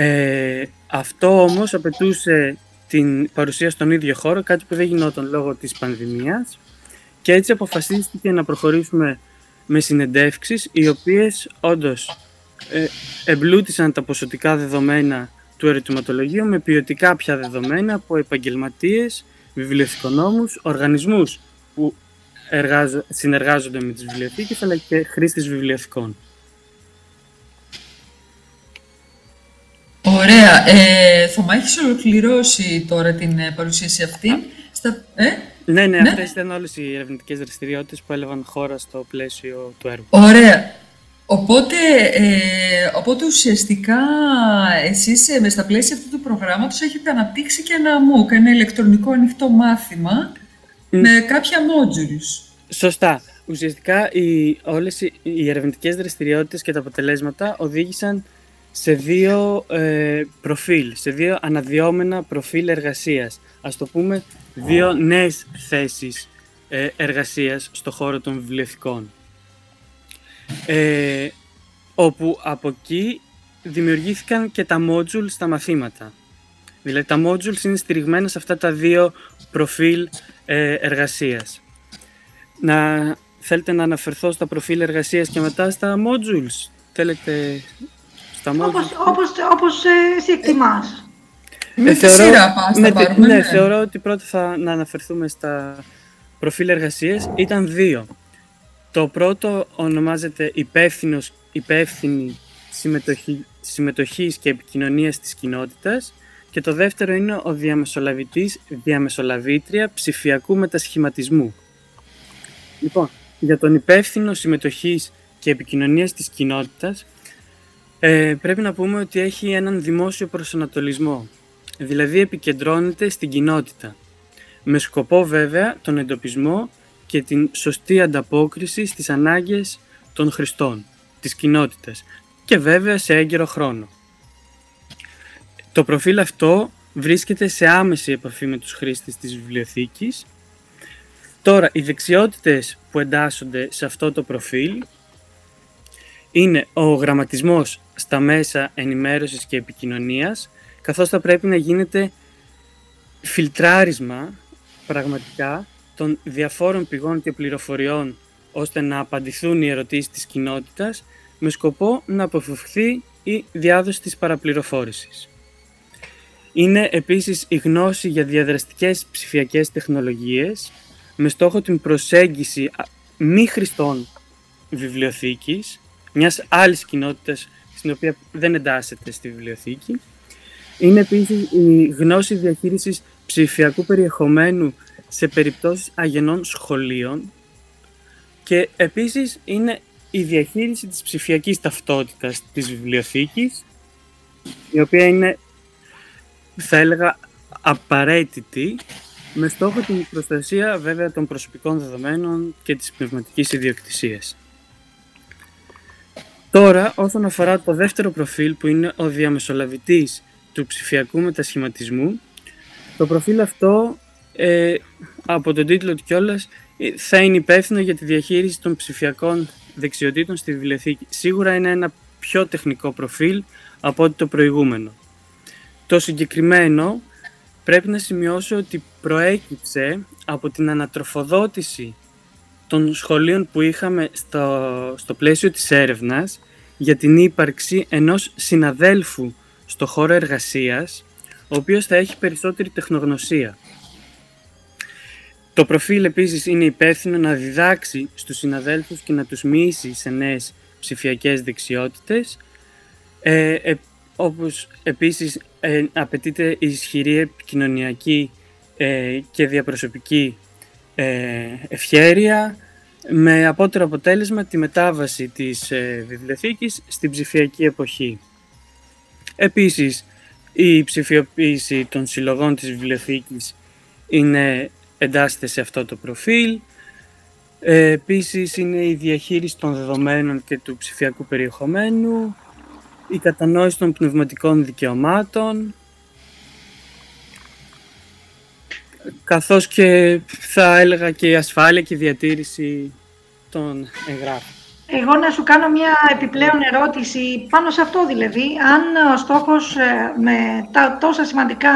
Ε, 0.00 0.64
αυτό 0.86 1.42
όμως 1.42 1.74
απαιτούσε 1.74 2.56
την 2.88 3.30
παρουσία 3.30 3.70
στον 3.70 3.90
ίδιο 3.90 4.14
χώρο, 4.14 4.42
κάτι 4.42 4.64
που 4.68 4.74
δεν 4.74 4.86
γινόταν 4.86 5.28
λόγω 5.30 5.54
της 5.54 5.78
πανδημίας 5.78 6.58
και 7.22 7.32
έτσι 7.32 7.52
αποφασίστηκε 7.52 8.32
να 8.32 8.44
προχωρήσουμε 8.44 9.18
με 9.66 9.80
συνεντεύξεις 9.80 10.68
οι 10.72 10.88
οποίες 10.88 11.50
όντως 11.60 12.18
ε, 12.70 12.86
εμπλούτησαν 13.24 13.92
τα 13.92 14.02
ποσοτικά 14.02 14.56
δεδομένα 14.56 15.30
του 15.56 15.68
ερωτηματολογίου 15.68 16.44
με 16.44 16.58
ποιοτικά 16.58 17.16
πια 17.16 17.36
δεδομένα 17.36 17.94
από 17.94 18.16
επαγγελματίες, 18.16 19.24
βιβλιοθηκονόμους, 19.54 20.60
οργανισμούς 20.62 21.40
που 21.74 21.94
συνεργάζονται 23.08 23.80
με 23.82 23.92
τις 23.92 24.04
βιβλιοθήκες 24.04 24.62
αλλά 24.62 24.76
και 24.76 25.02
χρήστες 25.02 25.48
βιβλιοθηκών. 25.48 26.16
Ωραία. 30.28 30.68
Ε, 30.68 31.26
θα 31.26 31.44
έχεις 31.54 31.78
ολοκληρώσει 31.78 32.84
τώρα 32.88 33.12
την 33.14 33.38
ε, 33.38 33.52
παρουσίαση 33.56 34.02
αυτή; 34.02 34.28
Στα... 34.72 35.04
Ε; 35.14 35.24
Ναι, 35.64 35.86
ναι, 35.86 36.00
ναι, 36.00 36.08
αυτές 36.08 36.30
ήταν 36.30 36.50
όλες 36.50 36.76
οι 36.76 36.94
ερευνητικές 36.94 37.38
δραστηριότητες 37.38 38.02
που 38.02 38.12
έλαβαν 38.12 38.42
χώρα 38.46 38.78
στο 38.78 39.06
πλαίσιο 39.10 39.74
του 39.78 39.88
έργου. 39.88 40.06
Ωραία. 40.10 40.74
Οπότε, 41.30 41.76
ε, 42.12 42.28
οπότε 42.94 43.24
ουσιαστικά 43.24 43.98
εσείς 44.84 45.28
ε, 45.28 45.48
στα 45.48 45.64
πλαίσια 45.64 45.96
αυτού 45.96 46.08
του 46.10 46.20
προγράμματος 46.20 46.80
έχετε 46.80 47.10
αναπτύξει 47.10 47.62
και 47.62 47.72
ένα 47.78 47.90
MOOC, 47.98 48.32
ένα 48.32 48.50
ηλεκτρονικό 48.50 49.10
ανοιχτό 49.10 49.48
μάθημα 49.48 50.32
με 50.90 51.08
κάποια 51.28 51.58
modules. 51.58 52.52
Σωστά. 52.68 53.22
Ουσιαστικά 53.46 54.10
οι, 54.12 54.58
όλες 54.64 55.00
οι, 55.00 55.12
οι 55.22 55.48
ερευνητικές 55.48 55.96
δραστηριότητες 55.96 56.62
και 56.62 56.72
τα 56.72 56.78
αποτελέσματα 56.78 57.56
οδήγησαν 57.58 58.24
σε 58.70 58.92
δύο 58.92 59.64
ε, 59.68 60.22
προφίλ, 60.40 60.96
σε 60.96 61.10
δύο 61.10 61.38
αναδυόμενα 61.40 62.22
προφίλ 62.22 62.68
εργασίας. 62.68 63.40
Ας 63.60 63.76
το 63.76 63.86
πούμε 63.86 64.22
δύο 64.54 64.92
νέες 64.92 65.46
θέσεις 65.68 66.28
ε, 66.68 66.88
εργασίας 66.96 67.70
στο 67.72 67.90
χώρο 67.90 68.20
των 68.20 68.34
βιβλιοθηκών. 68.34 69.10
Ε, 70.66 71.28
όπου 71.94 72.38
από 72.42 72.68
εκεί 72.68 73.20
δημιουργήθηκαν 73.62 74.50
και 74.50 74.64
τα 74.64 74.78
modules 74.90 75.28
στα 75.28 75.46
μαθήματα. 75.46 76.12
Δηλαδή 76.82 77.06
τα 77.06 77.20
modules 77.26 77.64
είναι 77.64 77.76
στηριγμένα 77.76 78.28
σε 78.28 78.38
αυτά 78.38 78.56
τα 78.56 78.72
δύο 78.72 79.12
προφίλ 79.50 80.08
ε, 80.44 80.74
εργασίας. 80.74 81.60
Να, 82.60 83.16
θέλετε 83.40 83.72
να 83.72 83.82
αναφερθώ 83.82 84.32
στα 84.32 84.46
προφίλ 84.46 84.80
εργασίας 84.80 85.28
και 85.28 85.40
μετά 85.40 85.70
στα 85.70 85.96
modules; 85.96 86.70
Θέλετε 86.92 87.62
στα 88.54 88.64
modules. 88.64 88.68
Όπως, 88.68 88.92
όπως, 89.06 89.30
όπως 89.52 89.84
ε, 89.84 89.88
εσύ 90.18 90.32
εκτιμάς. 90.32 91.08
Με 91.74 91.94
τη 91.94 92.08
σειρά 92.08 92.52
πας, 92.52 92.76
ναι, 92.76 93.26
ναι, 93.26 93.42
θεωρώ 93.42 93.80
ότι 93.80 93.98
πρώτα 93.98 94.24
θα 94.24 94.56
να 94.56 94.72
αναφερθούμε 94.72 95.28
στα 95.28 95.76
προφίλ 96.38 96.68
εργασίες. 96.68 97.30
Ήταν 97.34 97.68
δύο. 97.68 98.06
Το 98.90 99.08
πρώτο 99.08 99.66
ονομάζεται 99.76 100.50
υπεύθυνος, 100.54 101.32
υπεύθυνη 101.52 102.38
συμμετοχή, 102.70 103.44
συμμετοχής 103.60 104.36
και 104.36 104.50
επικοινωνίας 104.50 105.18
της 105.20 105.34
κοινότητας 105.34 106.14
και 106.50 106.60
το 106.60 106.72
δεύτερο 106.72 107.14
είναι 107.14 107.40
ο 107.42 107.52
διαμεσολαβητής, 107.52 108.60
διαμεσολαβήτρια 108.68 109.90
ψηφιακού 109.94 110.56
μετασχηματισμού. 110.56 111.54
Λοιπόν, 112.80 113.10
για 113.38 113.58
τον 113.58 113.74
υπεύθυνο 113.74 114.34
συμμετοχής 114.34 115.12
και 115.38 115.50
επικοινωνίας 115.50 116.12
της 116.12 116.28
κοινότητας 116.28 117.06
ε, 118.00 118.34
πρέπει 118.40 118.60
να 118.60 118.72
πούμε 118.72 119.00
ότι 119.00 119.20
έχει 119.20 119.50
έναν 119.50 119.82
δημόσιο 119.82 120.26
προσανατολισμό, 120.26 121.28
δηλαδή 121.78 122.20
επικεντρώνεται 122.20 123.08
στην 123.08 123.28
κοινότητα, 123.28 123.96
με 124.62 124.78
σκοπό 124.78 125.24
βέβαια 125.24 125.76
τον 125.82 125.98
εντοπισμό 125.98 126.70
και 127.06 127.22
την 127.22 127.50
σωστή 127.52 128.00
ανταπόκριση 128.00 128.86
στις 128.86 129.10
ανάγκες 129.10 129.78
των 130.12 130.30
χρηστών, 130.30 130.84
της 131.20 131.34
κοινότητας 131.34 132.04
και 132.44 132.58
βέβαια 132.58 132.98
σε 132.98 133.14
έγκαιρο 133.14 133.46
χρόνο. 133.46 133.88
Το 135.72 135.84
προφίλ 135.84 136.18
αυτό 136.18 136.70
βρίσκεται 136.92 137.48
σε 137.48 137.66
άμεση 137.66 138.12
επαφή 138.12 138.46
με 138.46 138.58
τους 138.58 138.72
χρήστες 138.72 139.16
της 139.16 139.36
βιβλιοθήκης. 139.36 140.26
Τώρα, 141.42 141.70
οι 141.72 141.80
δεξιότητες 141.80 142.78
που 142.90 142.98
εντάσσονται 142.98 143.68
σε 143.70 143.84
αυτό 143.84 144.12
το 144.12 144.22
προφίλ 144.22 144.84
είναι 146.30 146.66
ο 146.72 146.94
γραμματισμός 146.94 147.80
στα 147.98 148.20
μέσα 148.20 148.70
ενημέρωσης 148.74 149.44
και 149.44 149.56
επικοινωνίας, 149.56 150.50
καθώς 150.80 151.08
θα 151.08 151.20
πρέπει 151.20 151.46
να 151.46 151.56
γίνεται 151.56 152.10
φιλτράρισμα 153.20 154.34
πραγματικά 154.86 155.66
των 155.96 156.18
διαφόρων 156.24 156.88
πηγών 156.88 157.22
και 157.22 157.32
πληροφοριών 157.32 158.16
ώστε 158.52 158.80
να 158.80 158.98
απαντηθούν 158.98 159.62
οι 159.62 159.68
ερωτήσεις 159.68 160.10
της 160.10 160.26
κοινότητας 160.26 161.04
με 161.38 161.50
σκοπό 161.50 162.02
να 162.06 162.24
αποφευχθεί 162.24 163.02
η 163.22 163.44
διάδοση 163.52 164.00
της 164.00 164.16
παραπληροφόρησης. 164.16 165.28
Είναι 166.52 166.88
επίσης 166.92 167.44
η 167.48 167.56
γνώση 167.56 168.08
για 168.08 168.24
διαδραστικές 168.24 169.06
ψηφιακές 169.10 169.72
τεχνολογίες 169.72 170.72
με 171.16 171.28
στόχο 171.28 171.62
την 171.62 171.80
προσέγγιση 171.80 172.70
μη 173.16 173.46
χρηστών 173.46 174.06
βιβλιοθήκης, 174.70 175.80
μιας 176.12 176.44
άλλης 176.48 176.84
κοινότητας 176.84 177.48
στην 177.78 177.90
οποία 177.90 178.16
δεν 178.32 178.54
εντάσσεται 178.54 179.10
στη 179.10 179.28
βιβλιοθήκη. 179.28 180.00
Είναι 180.78 181.00
επίσης 181.00 181.52
η 181.52 181.86
γνώση 181.98 182.34
διαχείρισης 182.34 183.02
ψηφιακού 183.26 183.84
περιεχομένου 183.84 184.74
σε 185.08 185.28
περιπτώσεις 185.28 185.92
αγενών 185.94 186.44
σχολείων 186.44 187.32
και 188.44 188.68
επίσης 188.76 189.40
είναι 189.44 189.80
η 190.10 190.22
διαχείριση 190.22 190.86
της 190.86 191.02
ψηφιακής 191.02 191.60
ταυτότητας 191.60 192.42
της 192.52 192.68
βιβλιοθήκης 192.70 193.64
η 194.70 194.80
οποία 194.80 195.06
είναι, 195.06 195.38
θα 196.56 196.76
έλεγα, 196.76 197.18
απαραίτητη 197.60 198.76
με 199.34 199.48
στόχο 199.48 199.80
την 199.80 200.06
προστασία 200.10 200.78
βέβαια 200.78 201.12
των 201.12 201.26
προσωπικών 201.26 201.78
δεδομένων 201.78 202.54
και 202.62 202.76
της 202.76 202.92
πνευματικής 202.92 203.52
ιδιοκτησίας. 203.52 204.36
Τώρα, 206.58 206.92
όσον 206.96 207.24
αφορά 207.24 207.60
το 207.60 207.74
δεύτερο 207.74 208.10
προφίλ 208.10 208.54
που 208.54 208.66
είναι 208.66 208.92
ο 208.96 209.08
διαμεσολαβητής 209.08 210.22
του 210.52 210.66
ψηφιακού 210.66 211.20
μετασχηματισμού, 211.20 212.20
το 212.96 213.06
προφίλ 213.06 213.40
αυτό 213.40 213.98
ε, 214.32 214.74
από 215.26 215.52
τον 215.52 215.66
τίτλο 215.66 215.94
του 215.94 216.02
κιόλας 216.04 216.48
ε, 216.78 216.92
θα 216.96 217.18
είναι 217.18 217.36
υπεύθυνο 217.36 217.80
για 217.80 217.94
τη 217.94 218.04
διαχείριση 218.04 218.60
των 218.60 218.76
ψηφιακών 218.76 219.48
δεξιοτήτων 219.74 220.36
στη 220.36 220.52
βιβλιοθήκη. 220.52 221.06
Σίγουρα 221.08 221.54
είναι 221.54 221.70
ένα 221.70 221.92
πιο 222.18 222.46
τεχνικό 222.46 222.92
προφίλ 222.92 223.42
από 223.80 224.02
ό,τι 224.02 224.14
το 224.14 224.26
προηγούμενο. 224.26 224.92
Το 225.86 225.98
συγκεκριμένο 225.98 227.00
πρέπει 227.64 227.88
να 227.88 227.98
σημειώσω 227.98 228.56
ότι 228.56 228.82
προέκυψε 229.00 229.98
από 230.24 230.50
την 230.50 230.70
ανατροφοδότηση 230.70 231.94
των 232.66 232.94
σχολείων 232.94 233.48
που 233.52 233.60
είχαμε 233.60 234.08
στο, 234.12 234.94
στο 234.96 235.14
πλαίσιο 235.14 235.50
της 235.50 235.70
έρευνας 235.70 236.40
για 236.78 236.96
την 236.96 237.16
ύπαρξη 237.16 237.86
ενός 237.88 238.32
συναδέλφου 238.36 239.32
στο 239.66 239.86
χώρο 239.86 240.14
εργασίας, 240.14 241.04
ο 241.48 241.56
οποίος 241.56 241.86
θα 241.86 241.96
έχει 241.96 242.18
περισσότερη 242.18 242.70
τεχνογνωσία. 242.70 243.58
Το 245.54 245.64
προφίλ 245.64 246.04
επίσης 246.04 246.46
είναι 246.46 246.64
υπεύθυνο 246.64 247.18
να 247.18 247.32
διδάξει 247.32 248.10
στους 248.14 248.36
συναδέλφους 248.36 249.00
και 249.00 249.12
να 249.12 249.24
τους 249.24 249.42
μοιήσει 249.42 249.94
σε 249.94 250.10
νέες 250.10 250.54
ψηφιακές 250.80 251.42
δεξιότητες, 251.42 252.38
ε, 253.20 253.52
ε, 253.52 253.74
όπως 254.16 254.68
επίσης 254.82 255.40
ε, 255.60 255.84
απαιτείται 255.92 256.56
ισχυρή 256.58 257.16
επικοινωνιακή 257.16 258.30
ε, 258.76 259.20
και 259.30 259.46
διαπροσωπική 259.46 260.36
ε, 260.94 261.04
ευχέρεια, 261.68 262.56
με 263.10 263.46
απότερο 263.46 263.84
αποτέλεσμα 263.84 264.44
τη 264.44 264.56
μετάβαση 264.56 265.28
της 265.28 265.70
ε, 265.70 266.04
βιβλιοθήκης 266.08 266.82
στην 266.88 267.10
ψηφιακή 267.10 267.64
εποχή. 267.64 268.18
Επίσης, 269.36 270.04
η 270.52 270.84
ψηφιοποίηση 270.84 271.84
των 271.84 272.06
συλλογών 272.06 272.54
της 272.54 272.70
βιβλιοθήκης 272.70 273.54
είναι 274.08 274.70
εντάσσεται 274.98 275.46
σε 275.46 275.60
αυτό 275.60 275.84
το 275.84 275.96
προφίλ. 275.96 276.60
Ε, 277.60 277.90
επίσης 277.90 278.56
είναι 278.56 278.86
η 278.86 278.94
διαχείριση 278.94 279.58
των 279.58 279.74
δεδομένων 279.74 280.44
και 280.44 280.58
του 280.58 280.76
ψηφιακού 280.76 281.26
περιεχομένου, 281.26 282.36
η 283.08 283.18
κατανόηση 283.18 283.78
των 283.78 283.92
πνευματικών 283.92 284.64
δικαιωμάτων, 284.64 285.74
καθώς 289.24 289.68
και 289.68 290.20
θα 290.26 290.78
έλεγα 290.78 291.10
και 291.10 291.28
η 291.28 291.36
ασφάλεια 291.36 291.82
και 291.82 291.94
η 291.94 291.96
διατήρηση 291.96 292.92
των 293.50 293.88
εγγράφων. 294.08 294.52
Εγώ 294.86 295.14
να 295.16 295.30
σου 295.30 295.42
κάνω 295.42 295.68
μια 295.68 295.92
επιπλέον 296.10 296.60
ερώτηση 296.72 297.46
πάνω 297.50 297.70
σε 297.70 297.80
αυτό 297.80 298.06
δηλαδή. 298.06 298.46
Αν 298.74 299.12
ο 299.12 299.16
στόχος 299.16 299.76
ε, 299.76 300.14
με 300.20 300.68
τα 300.72 300.98
τόσα 301.00 301.24
σημαντικά 301.24 301.70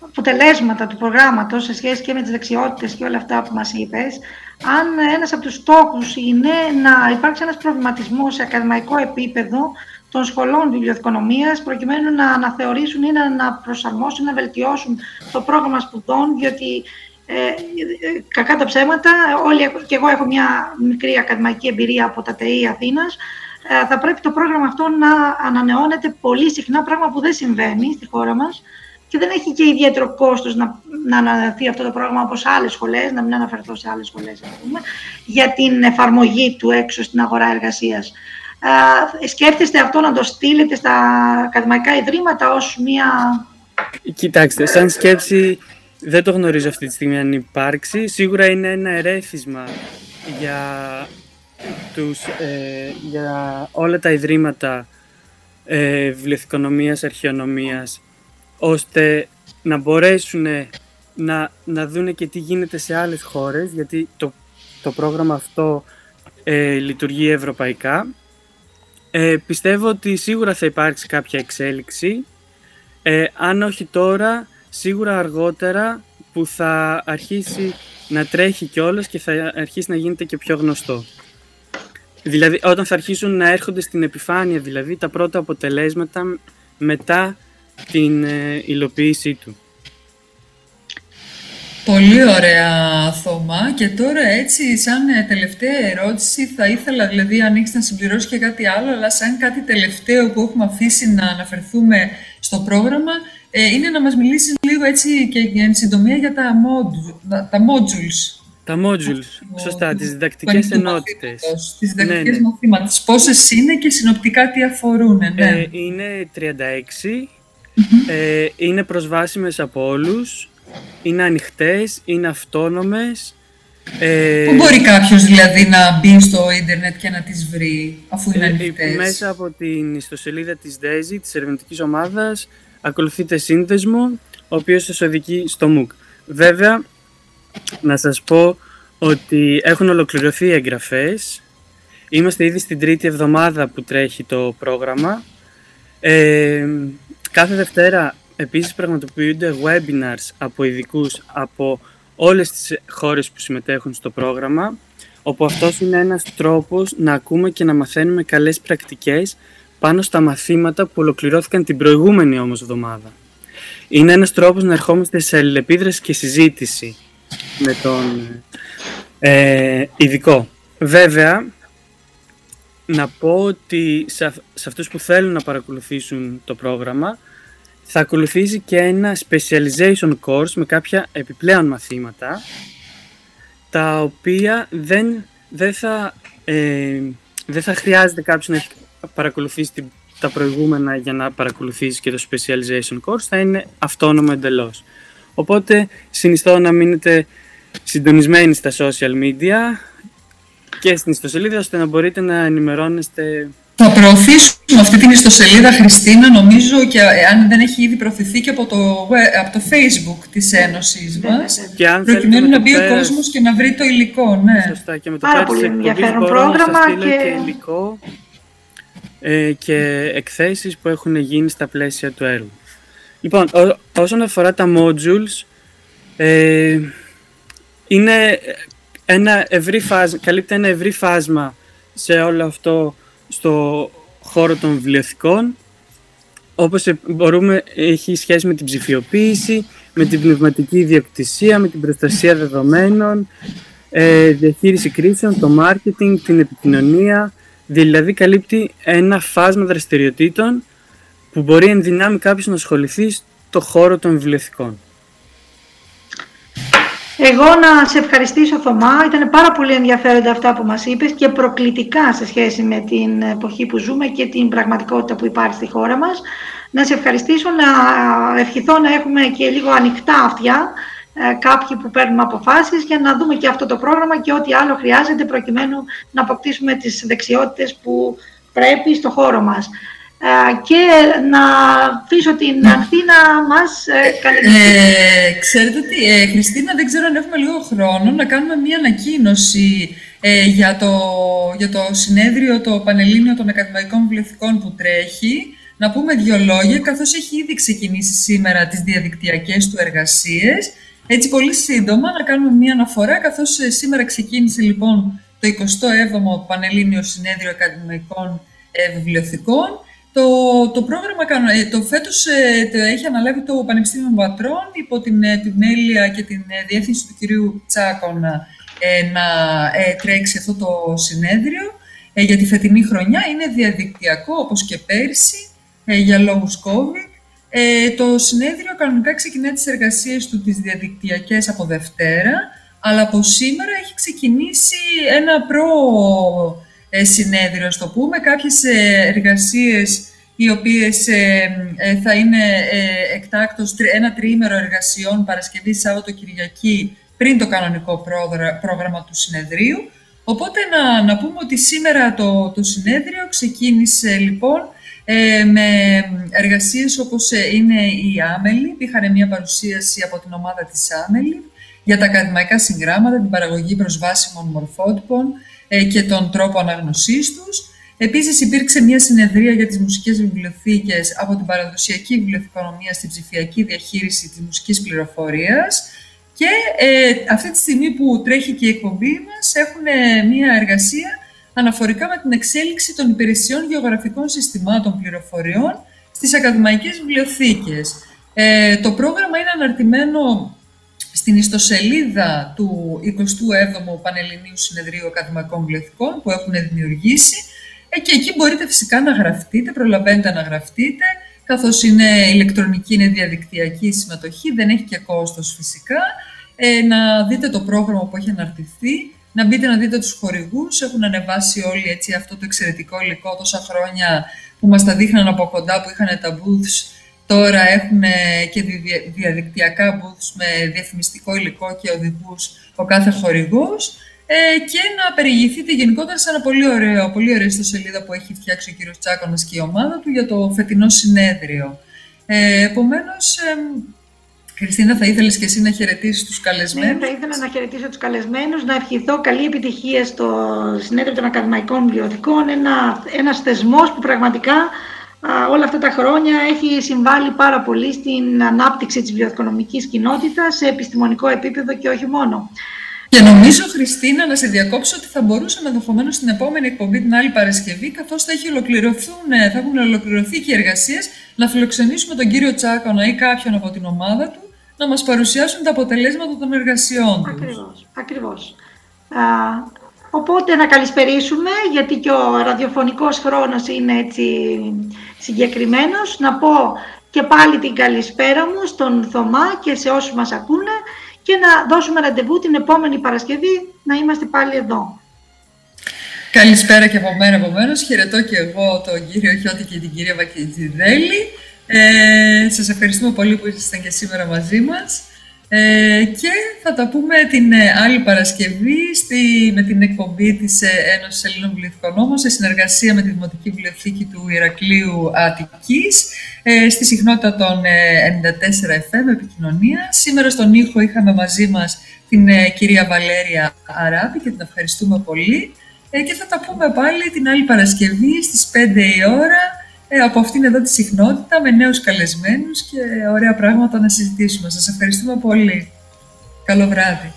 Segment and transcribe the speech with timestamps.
[0.00, 4.18] αποτελέσματα του προγράμματος σε σχέση και με τις δεξιότητες και όλα αυτά που μας είπες,
[4.64, 6.52] αν ένας από τους στόχους είναι
[6.82, 9.72] να υπάρξει ένας προβληματισμός σε ακαδημαϊκό επίπεδο
[10.10, 14.98] των σχολών βιβλιοθηκονομίας προκειμένου να αναθεωρήσουν ή να προσαρμόσουν, να βελτιώσουν
[15.32, 16.84] το πρόγραμμα σπουδών, διότι
[17.26, 17.54] ε,
[18.28, 19.10] κακά τα ψέματα,
[19.44, 23.16] όλοι, και εγώ έχω μια μικρή ακαδημαϊκή εμπειρία από τα ΤΕΗ Αθήνας,
[23.68, 28.06] ε, θα πρέπει το πρόγραμμα αυτό να ανανεώνεται πολύ συχνά, πράγμα που δεν συμβαίνει στη
[28.06, 28.62] χώρα μας.
[29.08, 33.12] Και δεν έχει και ιδιαίτερο κόστος να, να ανανεωθεί αυτό το πρόγραμμα όπως άλλες σχολές,
[33.12, 34.80] να μην αναφερθώ σε άλλες σχολές, ας πούμε,
[35.26, 38.12] για την εφαρμογή του έξω στην αγορά εργασίας.
[39.22, 40.92] Ε, σκέφτεστε αυτό να το στείλετε στα
[41.46, 43.06] ακαδημαϊκά ιδρύματα ως μια...
[44.14, 45.58] Κοιτάξτε, σαν σκέψη
[46.08, 48.08] δεν το γνωρίζω αυτή τη στιγμή αν υπάρξει.
[48.08, 49.64] Σίγουρα είναι ένα ερέθισμα
[50.38, 50.58] για,
[51.94, 54.88] τους, ε, για όλα τα ιδρύματα
[55.64, 58.00] ε, βιβλιοθηκονομίας, αρχαιονομίας,
[58.58, 59.28] ώστε
[59.62, 60.46] να μπορέσουν
[61.14, 64.32] να, να δούνε και τι γίνεται σε άλλες χώρες, γιατί το,
[64.82, 65.84] το πρόγραμμα αυτό
[66.44, 68.06] ε, λειτουργεί ευρωπαϊκά.
[69.10, 72.24] Ε, πιστεύω ότι σίγουρα θα υπάρξει κάποια εξέλιξη.
[73.02, 74.48] Ε, αν όχι τώρα,
[74.78, 76.02] σίγουρα αργότερα
[76.32, 77.74] που θα αρχίσει
[78.08, 81.04] να τρέχει κιόλας και θα αρχίσει να γίνεται και πιο γνωστό.
[82.22, 86.38] Δηλαδή όταν θα αρχίσουν να έρχονται στην επιφάνεια δηλαδή τα πρώτα αποτελέσματα
[86.78, 87.36] μετά
[87.92, 89.56] την ε, υλοποίησή του.
[91.84, 93.72] Πολύ ωραία, Θωμά.
[93.74, 98.38] Και τώρα έτσι, σαν ε, τελευταία ερώτηση, θα ήθελα, δηλαδή, αν έχεις να συμπληρώσεις και
[98.38, 102.10] κάτι άλλο, αλλά σαν κάτι τελευταίο που έχουμε αφήσει να αναφερθούμε
[102.40, 103.12] στο πρόγραμμα,
[103.58, 106.42] ε, είναι να μας μιλήσεις λίγο έτσι και για συντομία για τα,
[107.50, 108.40] τα modules.
[108.64, 111.40] Τα modules, σωστά, τις διδακτικές ενότητες.
[111.78, 112.40] Τις διδακτικές ναι, ναι.
[112.40, 113.02] μαθήματες.
[113.06, 115.48] Πόσες είναι και συνοπτικά τι αφορούν, ναι.
[115.48, 117.28] Ε, είναι 36,
[118.06, 120.50] ε, είναι προσβάσιμες από όλους,
[121.02, 123.34] είναι ανοιχτές, είναι αυτόνομες.
[123.98, 128.44] Ε, Πού μπορεί κάποιος δηλαδή να μπει στο ίντερνετ και να τις βρει, αφού είναι
[128.44, 132.48] ε, ανοιχτές; Μέσα από την ιστοσελίδα της DAISY, της ερευνητικής ομάδας,
[132.86, 134.18] ακολουθείτε σύνδεσμο,
[134.48, 135.86] ο οποίος σας οδηγεί στο MOOC.
[136.26, 136.82] Βέβαια,
[137.80, 138.58] να σας πω
[138.98, 141.42] ότι έχουν ολοκληρωθεί οι εγγραφές.
[142.08, 145.22] Είμαστε ήδη στην τρίτη εβδομάδα που τρέχει το πρόγραμμα.
[146.00, 146.66] Ε,
[147.30, 151.80] κάθε Δευτέρα επίσης πραγματοποιούνται webinars από ειδικούς από
[152.16, 154.76] όλες τις χώρες που συμμετέχουν στο πρόγραμμα,
[155.22, 159.36] όπου αυτός είναι ένας τρόπος να ακούμε και να μαθαίνουμε καλές πρακτικές
[159.78, 163.12] πάνω στα μαθήματα που ολοκληρώθηκαν την προηγούμενη όμως εβδομάδα.
[163.88, 166.96] Είναι ένας τρόπος να ερχόμαστε σε αλληλεπίδραση και συζήτηση
[167.58, 168.28] με τον
[169.18, 170.48] ε, ειδικό.
[170.78, 171.46] Βέβαια,
[172.86, 177.18] να πω ότι σε, σε αυτούς που θέλουν να παρακολουθήσουν το πρόγραμμα
[177.82, 182.42] θα ακολουθήσει και ένα specialization course με κάποια επιπλέον μαθήματα
[183.70, 186.14] τα οποία δεν, δεν, θα,
[186.44, 187.00] ε,
[187.46, 188.68] δεν θα χρειάζεται κάποιος να έχει
[189.14, 189.72] παρακολουθήσει
[190.20, 194.84] τα προηγούμενα για να παρακολουθήσει και το specialization course θα είναι αυτόνομο εντελώς.
[195.34, 197.26] Οπότε συνιστώ να μείνετε
[197.84, 199.78] συντονισμένοι στα social media
[200.80, 203.48] και στην ιστοσελίδα ώστε να μπορείτε να ενημερώνεστε
[203.78, 207.00] θα προωθήσουμε αυτή την ιστοσελίδα, Χριστίνα, νομίζω, και
[207.32, 209.08] αν δεν έχει ήδη προωθηθεί και από το,
[209.40, 212.04] από το Facebook της Ένωσης ναι, μας, ναι, ναι.
[212.04, 214.42] προκειμένου να μπει ο κόσμος και να βρει το υλικό.
[214.44, 214.64] Ναι.
[214.68, 216.78] Σωστά, και με το Πάρα πολύ ενδιαφέρον πρόγραμμα.
[216.98, 217.06] Και...
[217.06, 217.98] και υλικό
[219.28, 222.50] ε, και εκθέσεις που έχουν γίνει στα πλαίσια του έργου.
[223.20, 223.46] Λοιπόν,
[223.98, 225.46] όσον αφορά τα modules,
[226.16, 226.80] ε,
[227.86, 228.40] είναι
[229.04, 231.54] ένα ευρύ φάσμα, καλύπτει ένα ευρύ φάσμα
[231.94, 232.94] σε όλο αυτό
[233.28, 235.56] στο χώρο των βιβλιοθηκών.
[236.54, 243.28] Όπως μπορούμε, έχει σχέση με την ψηφιοποίηση, με την πνευματική ιδιοκτησία, με την προστασία δεδομένων,
[243.90, 247.32] ε, διαχείριση κρίσεων, το marketing, την επικοινωνία,
[247.66, 250.62] Δηλαδή καλύπτει ένα φάσμα δραστηριοτήτων
[251.32, 254.78] που μπορεί εν δυνάμει κάποιος να ασχοληθεί στο χώρο των βιβλιοθηκών.
[257.18, 262.12] Εγώ να σε ευχαριστήσω Θωμά, ήταν πάρα πολύ ενδιαφέροντα αυτά που μας είπες και προκλητικά
[262.12, 266.20] σε σχέση με την εποχή που ζούμε και την πραγματικότητα που υπάρχει στη χώρα μας.
[266.70, 270.95] Να σε ευχαριστήσω, να ευχηθώ να έχουμε και λίγο ανοιχτά αυτιά ε,
[271.38, 275.24] κάποιοι που παίρνουμε αποφάσεις για να δούμε και αυτό το πρόγραμμα και ό,τι άλλο χρειάζεται
[275.24, 275.76] προκειμένου
[276.10, 278.16] να αποκτήσουμε τις δεξιότητες που
[278.52, 279.68] πρέπει στο χώρο μας.
[280.18, 280.82] Ε, και
[281.30, 281.44] να
[282.02, 284.08] αφήσω την Αθήνα μας ε,
[285.28, 289.96] ε, Ξέρετε τι, ε, Χριστίνα, δεν ξέρω αν έχουμε λίγο χρόνο να κάνουμε μία ανακοίνωση
[290.20, 290.92] ε, για, το,
[291.58, 295.46] για το συνέδριο, το Πανελλήνιο των Ακαδημαϊκών Βιβλιοθηκών που τρέχει.
[295.76, 300.72] Να πούμε δύο λόγια, καθώς έχει ήδη ξεκινήσει σήμερα τις διαδικτυακές του εργασίες.
[301.06, 307.02] Έτσι, πολύ σύντομα, να κάνουμε μία αναφορά, καθώς ε, σήμερα ξεκίνησε λοιπόν το 27ο Πανελλήνιο
[307.02, 308.40] Συνέδριο Ακαδημαϊκών
[308.70, 309.68] ε, Βιβλιοθηκών.
[310.12, 310.22] Το,
[310.74, 312.26] το πρόγραμμα ε, το φέτος
[312.72, 318.46] το έχει αναλάβει το Πανεπιστήμιο Πατρών υπό την επιμέλεια και την διεύθυνση του κυρίου Τσάκονα
[319.12, 319.22] να
[320.02, 321.64] τρέξει αυτό το συνέδριο.
[322.14, 325.48] Για τη φετινή χρονιά είναι διαδικτυακό όπως και πέρσι
[325.84, 327.15] για λόγους COVID.
[327.96, 332.50] Το συνέδριο κανονικά ξεκινάει τις εργασίες του τις διαδικτυακές από Δευτέρα
[332.80, 334.76] αλλά από σήμερα έχει ξεκινήσει
[335.16, 335.70] ένα προ
[336.90, 340.04] ε, συνέδριο, στο πούμε, κάποιες ε, εργασίες
[340.36, 342.68] οι οποίες ε, θα είναι
[343.14, 348.04] εκτάκτως ένα τριήμερο εργασιών Παρασκευή, Σάββατο, Κυριακή πριν το κανονικό
[348.60, 349.90] πρόγραμμα του συνεδρίου.
[350.24, 354.60] Οπότε να, να πούμε ότι σήμερα το, το συνέδριο ξεκίνησε λοιπόν
[355.52, 355.68] με
[356.30, 361.42] εργασίες όπως είναι η Άμελη, είχαν μια παρουσίαση από την ομάδα της Άμελη,
[361.84, 365.32] για τα ακαδημαϊκά συγγράμματα, την παραγωγή προσβάσιμων μορφότυπων
[365.68, 367.70] ε, και τον τρόπο αναγνωσής τους.
[367.96, 374.28] Επίσης, υπήρξε μια συνεδρία για τις μουσικές βιβλιοθήκες από την παραδοσιακή βιβλιοθηκονομία στην ψηφιακή διαχείριση
[374.28, 375.90] της μουσικής πληροφορίας
[376.34, 376.48] και
[376.78, 379.82] ε, αυτή τη στιγμή που τρέχει και η εκπομπή μας έχουν
[380.28, 381.08] μια εργασία
[381.58, 385.74] αναφορικά με την εξέλιξη των υπηρεσιών γεωγραφικών συστημάτων πληροφοριών
[386.12, 387.94] στις ακαδημαϊκές βιβλιοθήκες.
[388.34, 390.56] Ε, το πρόγραμμα είναι αναρτημένο
[391.12, 397.36] στην ιστοσελίδα του 27ου Πανελληνίου Συνεδρίου Ακαδημαϊκών Βιβλιοθηκών που έχουν δημιουργήσει.
[397.88, 401.04] Ε, και εκεί μπορείτε φυσικά να γραφτείτε, προλαβαίνετε να γραφτείτε,
[401.44, 406.00] καθώς είναι ηλεκτρονική, είναι διαδικτυακή συμμετοχή, δεν έχει και κόστος φυσικά,
[406.56, 411.04] ε, να δείτε το πρόγραμμα που έχει αναρτηθεί, να μπείτε να δείτε τους χορηγούς, έχουν
[411.04, 414.24] ανεβάσει όλοι έτσι, αυτό το εξαιρετικό υλικό τόσα χρόνια
[414.60, 416.76] που μας τα δείχναν από κοντά, που είχαν τα booths.
[417.26, 418.02] Τώρα έχουν
[418.52, 418.62] και
[419.14, 423.96] διαδικτυακά booths με διαφημιστικό υλικό και οδηγούς ο κάθε χορηγός.
[424.26, 428.70] Ε, και να περιηγηθείτε γενικότερα σε ένα πολύ ωραίο, πολύ ωραίο ιστοσελίδα που έχει φτιάξει
[428.70, 431.78] ο κύριος Τσάκωνας και η ομάδα του για το φετινό συνέδριο.
[432.26, 433.54] Ε, επομένως, ε,
[434.58, 437.98] Χριστίνα, θα ήθελες και εσύ να χαιρετήσεις τους καλεσμένους; Ναι, θα ήθελα να χαιρετήσω τους
[437.98, 440.26] καλεσμένους, να ευχηθώ καλή επιτυχία στο
[440.80, 444.54] Συνέδριο των Ακαδημαϊκών Βιβλιοθηκών, ένα, ένας θεσμός που πραγματικά
[445.50, 451.28] όλα αυτά τα χρόνια έχει συμβάλει πάρα πολύ στην ανάπτυξη της βιοοικονομικής κοινότητας σε επιστημονικό
[451.28, 452.50] επίπεδο και όχι μόνο.
[453.08, 457.30] Και νομίζω, Χριστίνα, να σε διακόψω ότι θα μπορούσαμε ενδεχομένως στην επόμενη εκπομπή την άλλη
[457.30, 463.06] Παρασκευή, καθώς θα, ε, θα έχουν ολοκληρωθεί και οι εργασίες, να φιλοξενήσουμε τον κύριο Τσάκονα
[463.06, 464.45] ή κάποιον από την ομάδα του
[464.76, 467.32] να μας παρουσιάσουν τα αποτελέσματα των εργασιών τους.
[467.32, 467.86] Ακριβώς.
[467.94, 468.54] Ακριβώς.
[470.10, 474.24] Οπότε να καλησπερίσουμε, γιατί και ο ραδιοφωνικός χρόνος είναι έτσι
[475.18, 476.18] συγκεκριμένος.
[476.18, 476.48] Να πω
[477.10, 480.76] και πάλι την καλησπέρα μου στον Θωμά και σε όσους μας ακούνε
[481.22, 485.00] και να δώσουμε ραντεβού την επόμενη Παρασκευή να είμαστε πάλι εδώ.
[486.32, 487.74] Καλησπέρα και από μένα επομένω.
[487.74, 491.20] Χαιρετώ και εγώ τον κύριο Χιώτη και την κυρία Βακιτζιδέλη.
[491.66, 495.02] Ε, σας ευχαριστούμε πολύ που ήσασταν και σήμερα μαζί μας.
[495.48, 496.28] Ε, και
[496.62, 501.50] θα τα πούμε την ε, άλλη Παρασκευή στη, με την εκπομπή της ε, Ένωσης Ελλήνων
[501.50, 506.08] Βιβλιοθηκονόμων σε συνεργασία με τη Δημοτική Βιβλιοθήκη του Ηρακλείου Αττικής
[506.42, 509.88] ε, στη συχνότητα των 94 FM επικοινωνία.
[509.90, 515.54] Σήμερα στον ήχο είχαμε μαζί μας την κυρία Βαλέρια Αράπη και την ευχαριστούμε πολύ
[515.90, 520.44] και θα τα πούμε πάλι την άλλη Παρασκευή στις 5 η ώρα ε, από αυτήν
[520.44, 522.78] εδώ τη συχνότητα με νέους καλεσμένους και
[523.12, 524.50] ωραία πράγματα να συζητήσουμε.
[524.50, 525.70] Σας ευχαριστούμε πολύ.
[526.44, 527.12] Καλό βράδυ.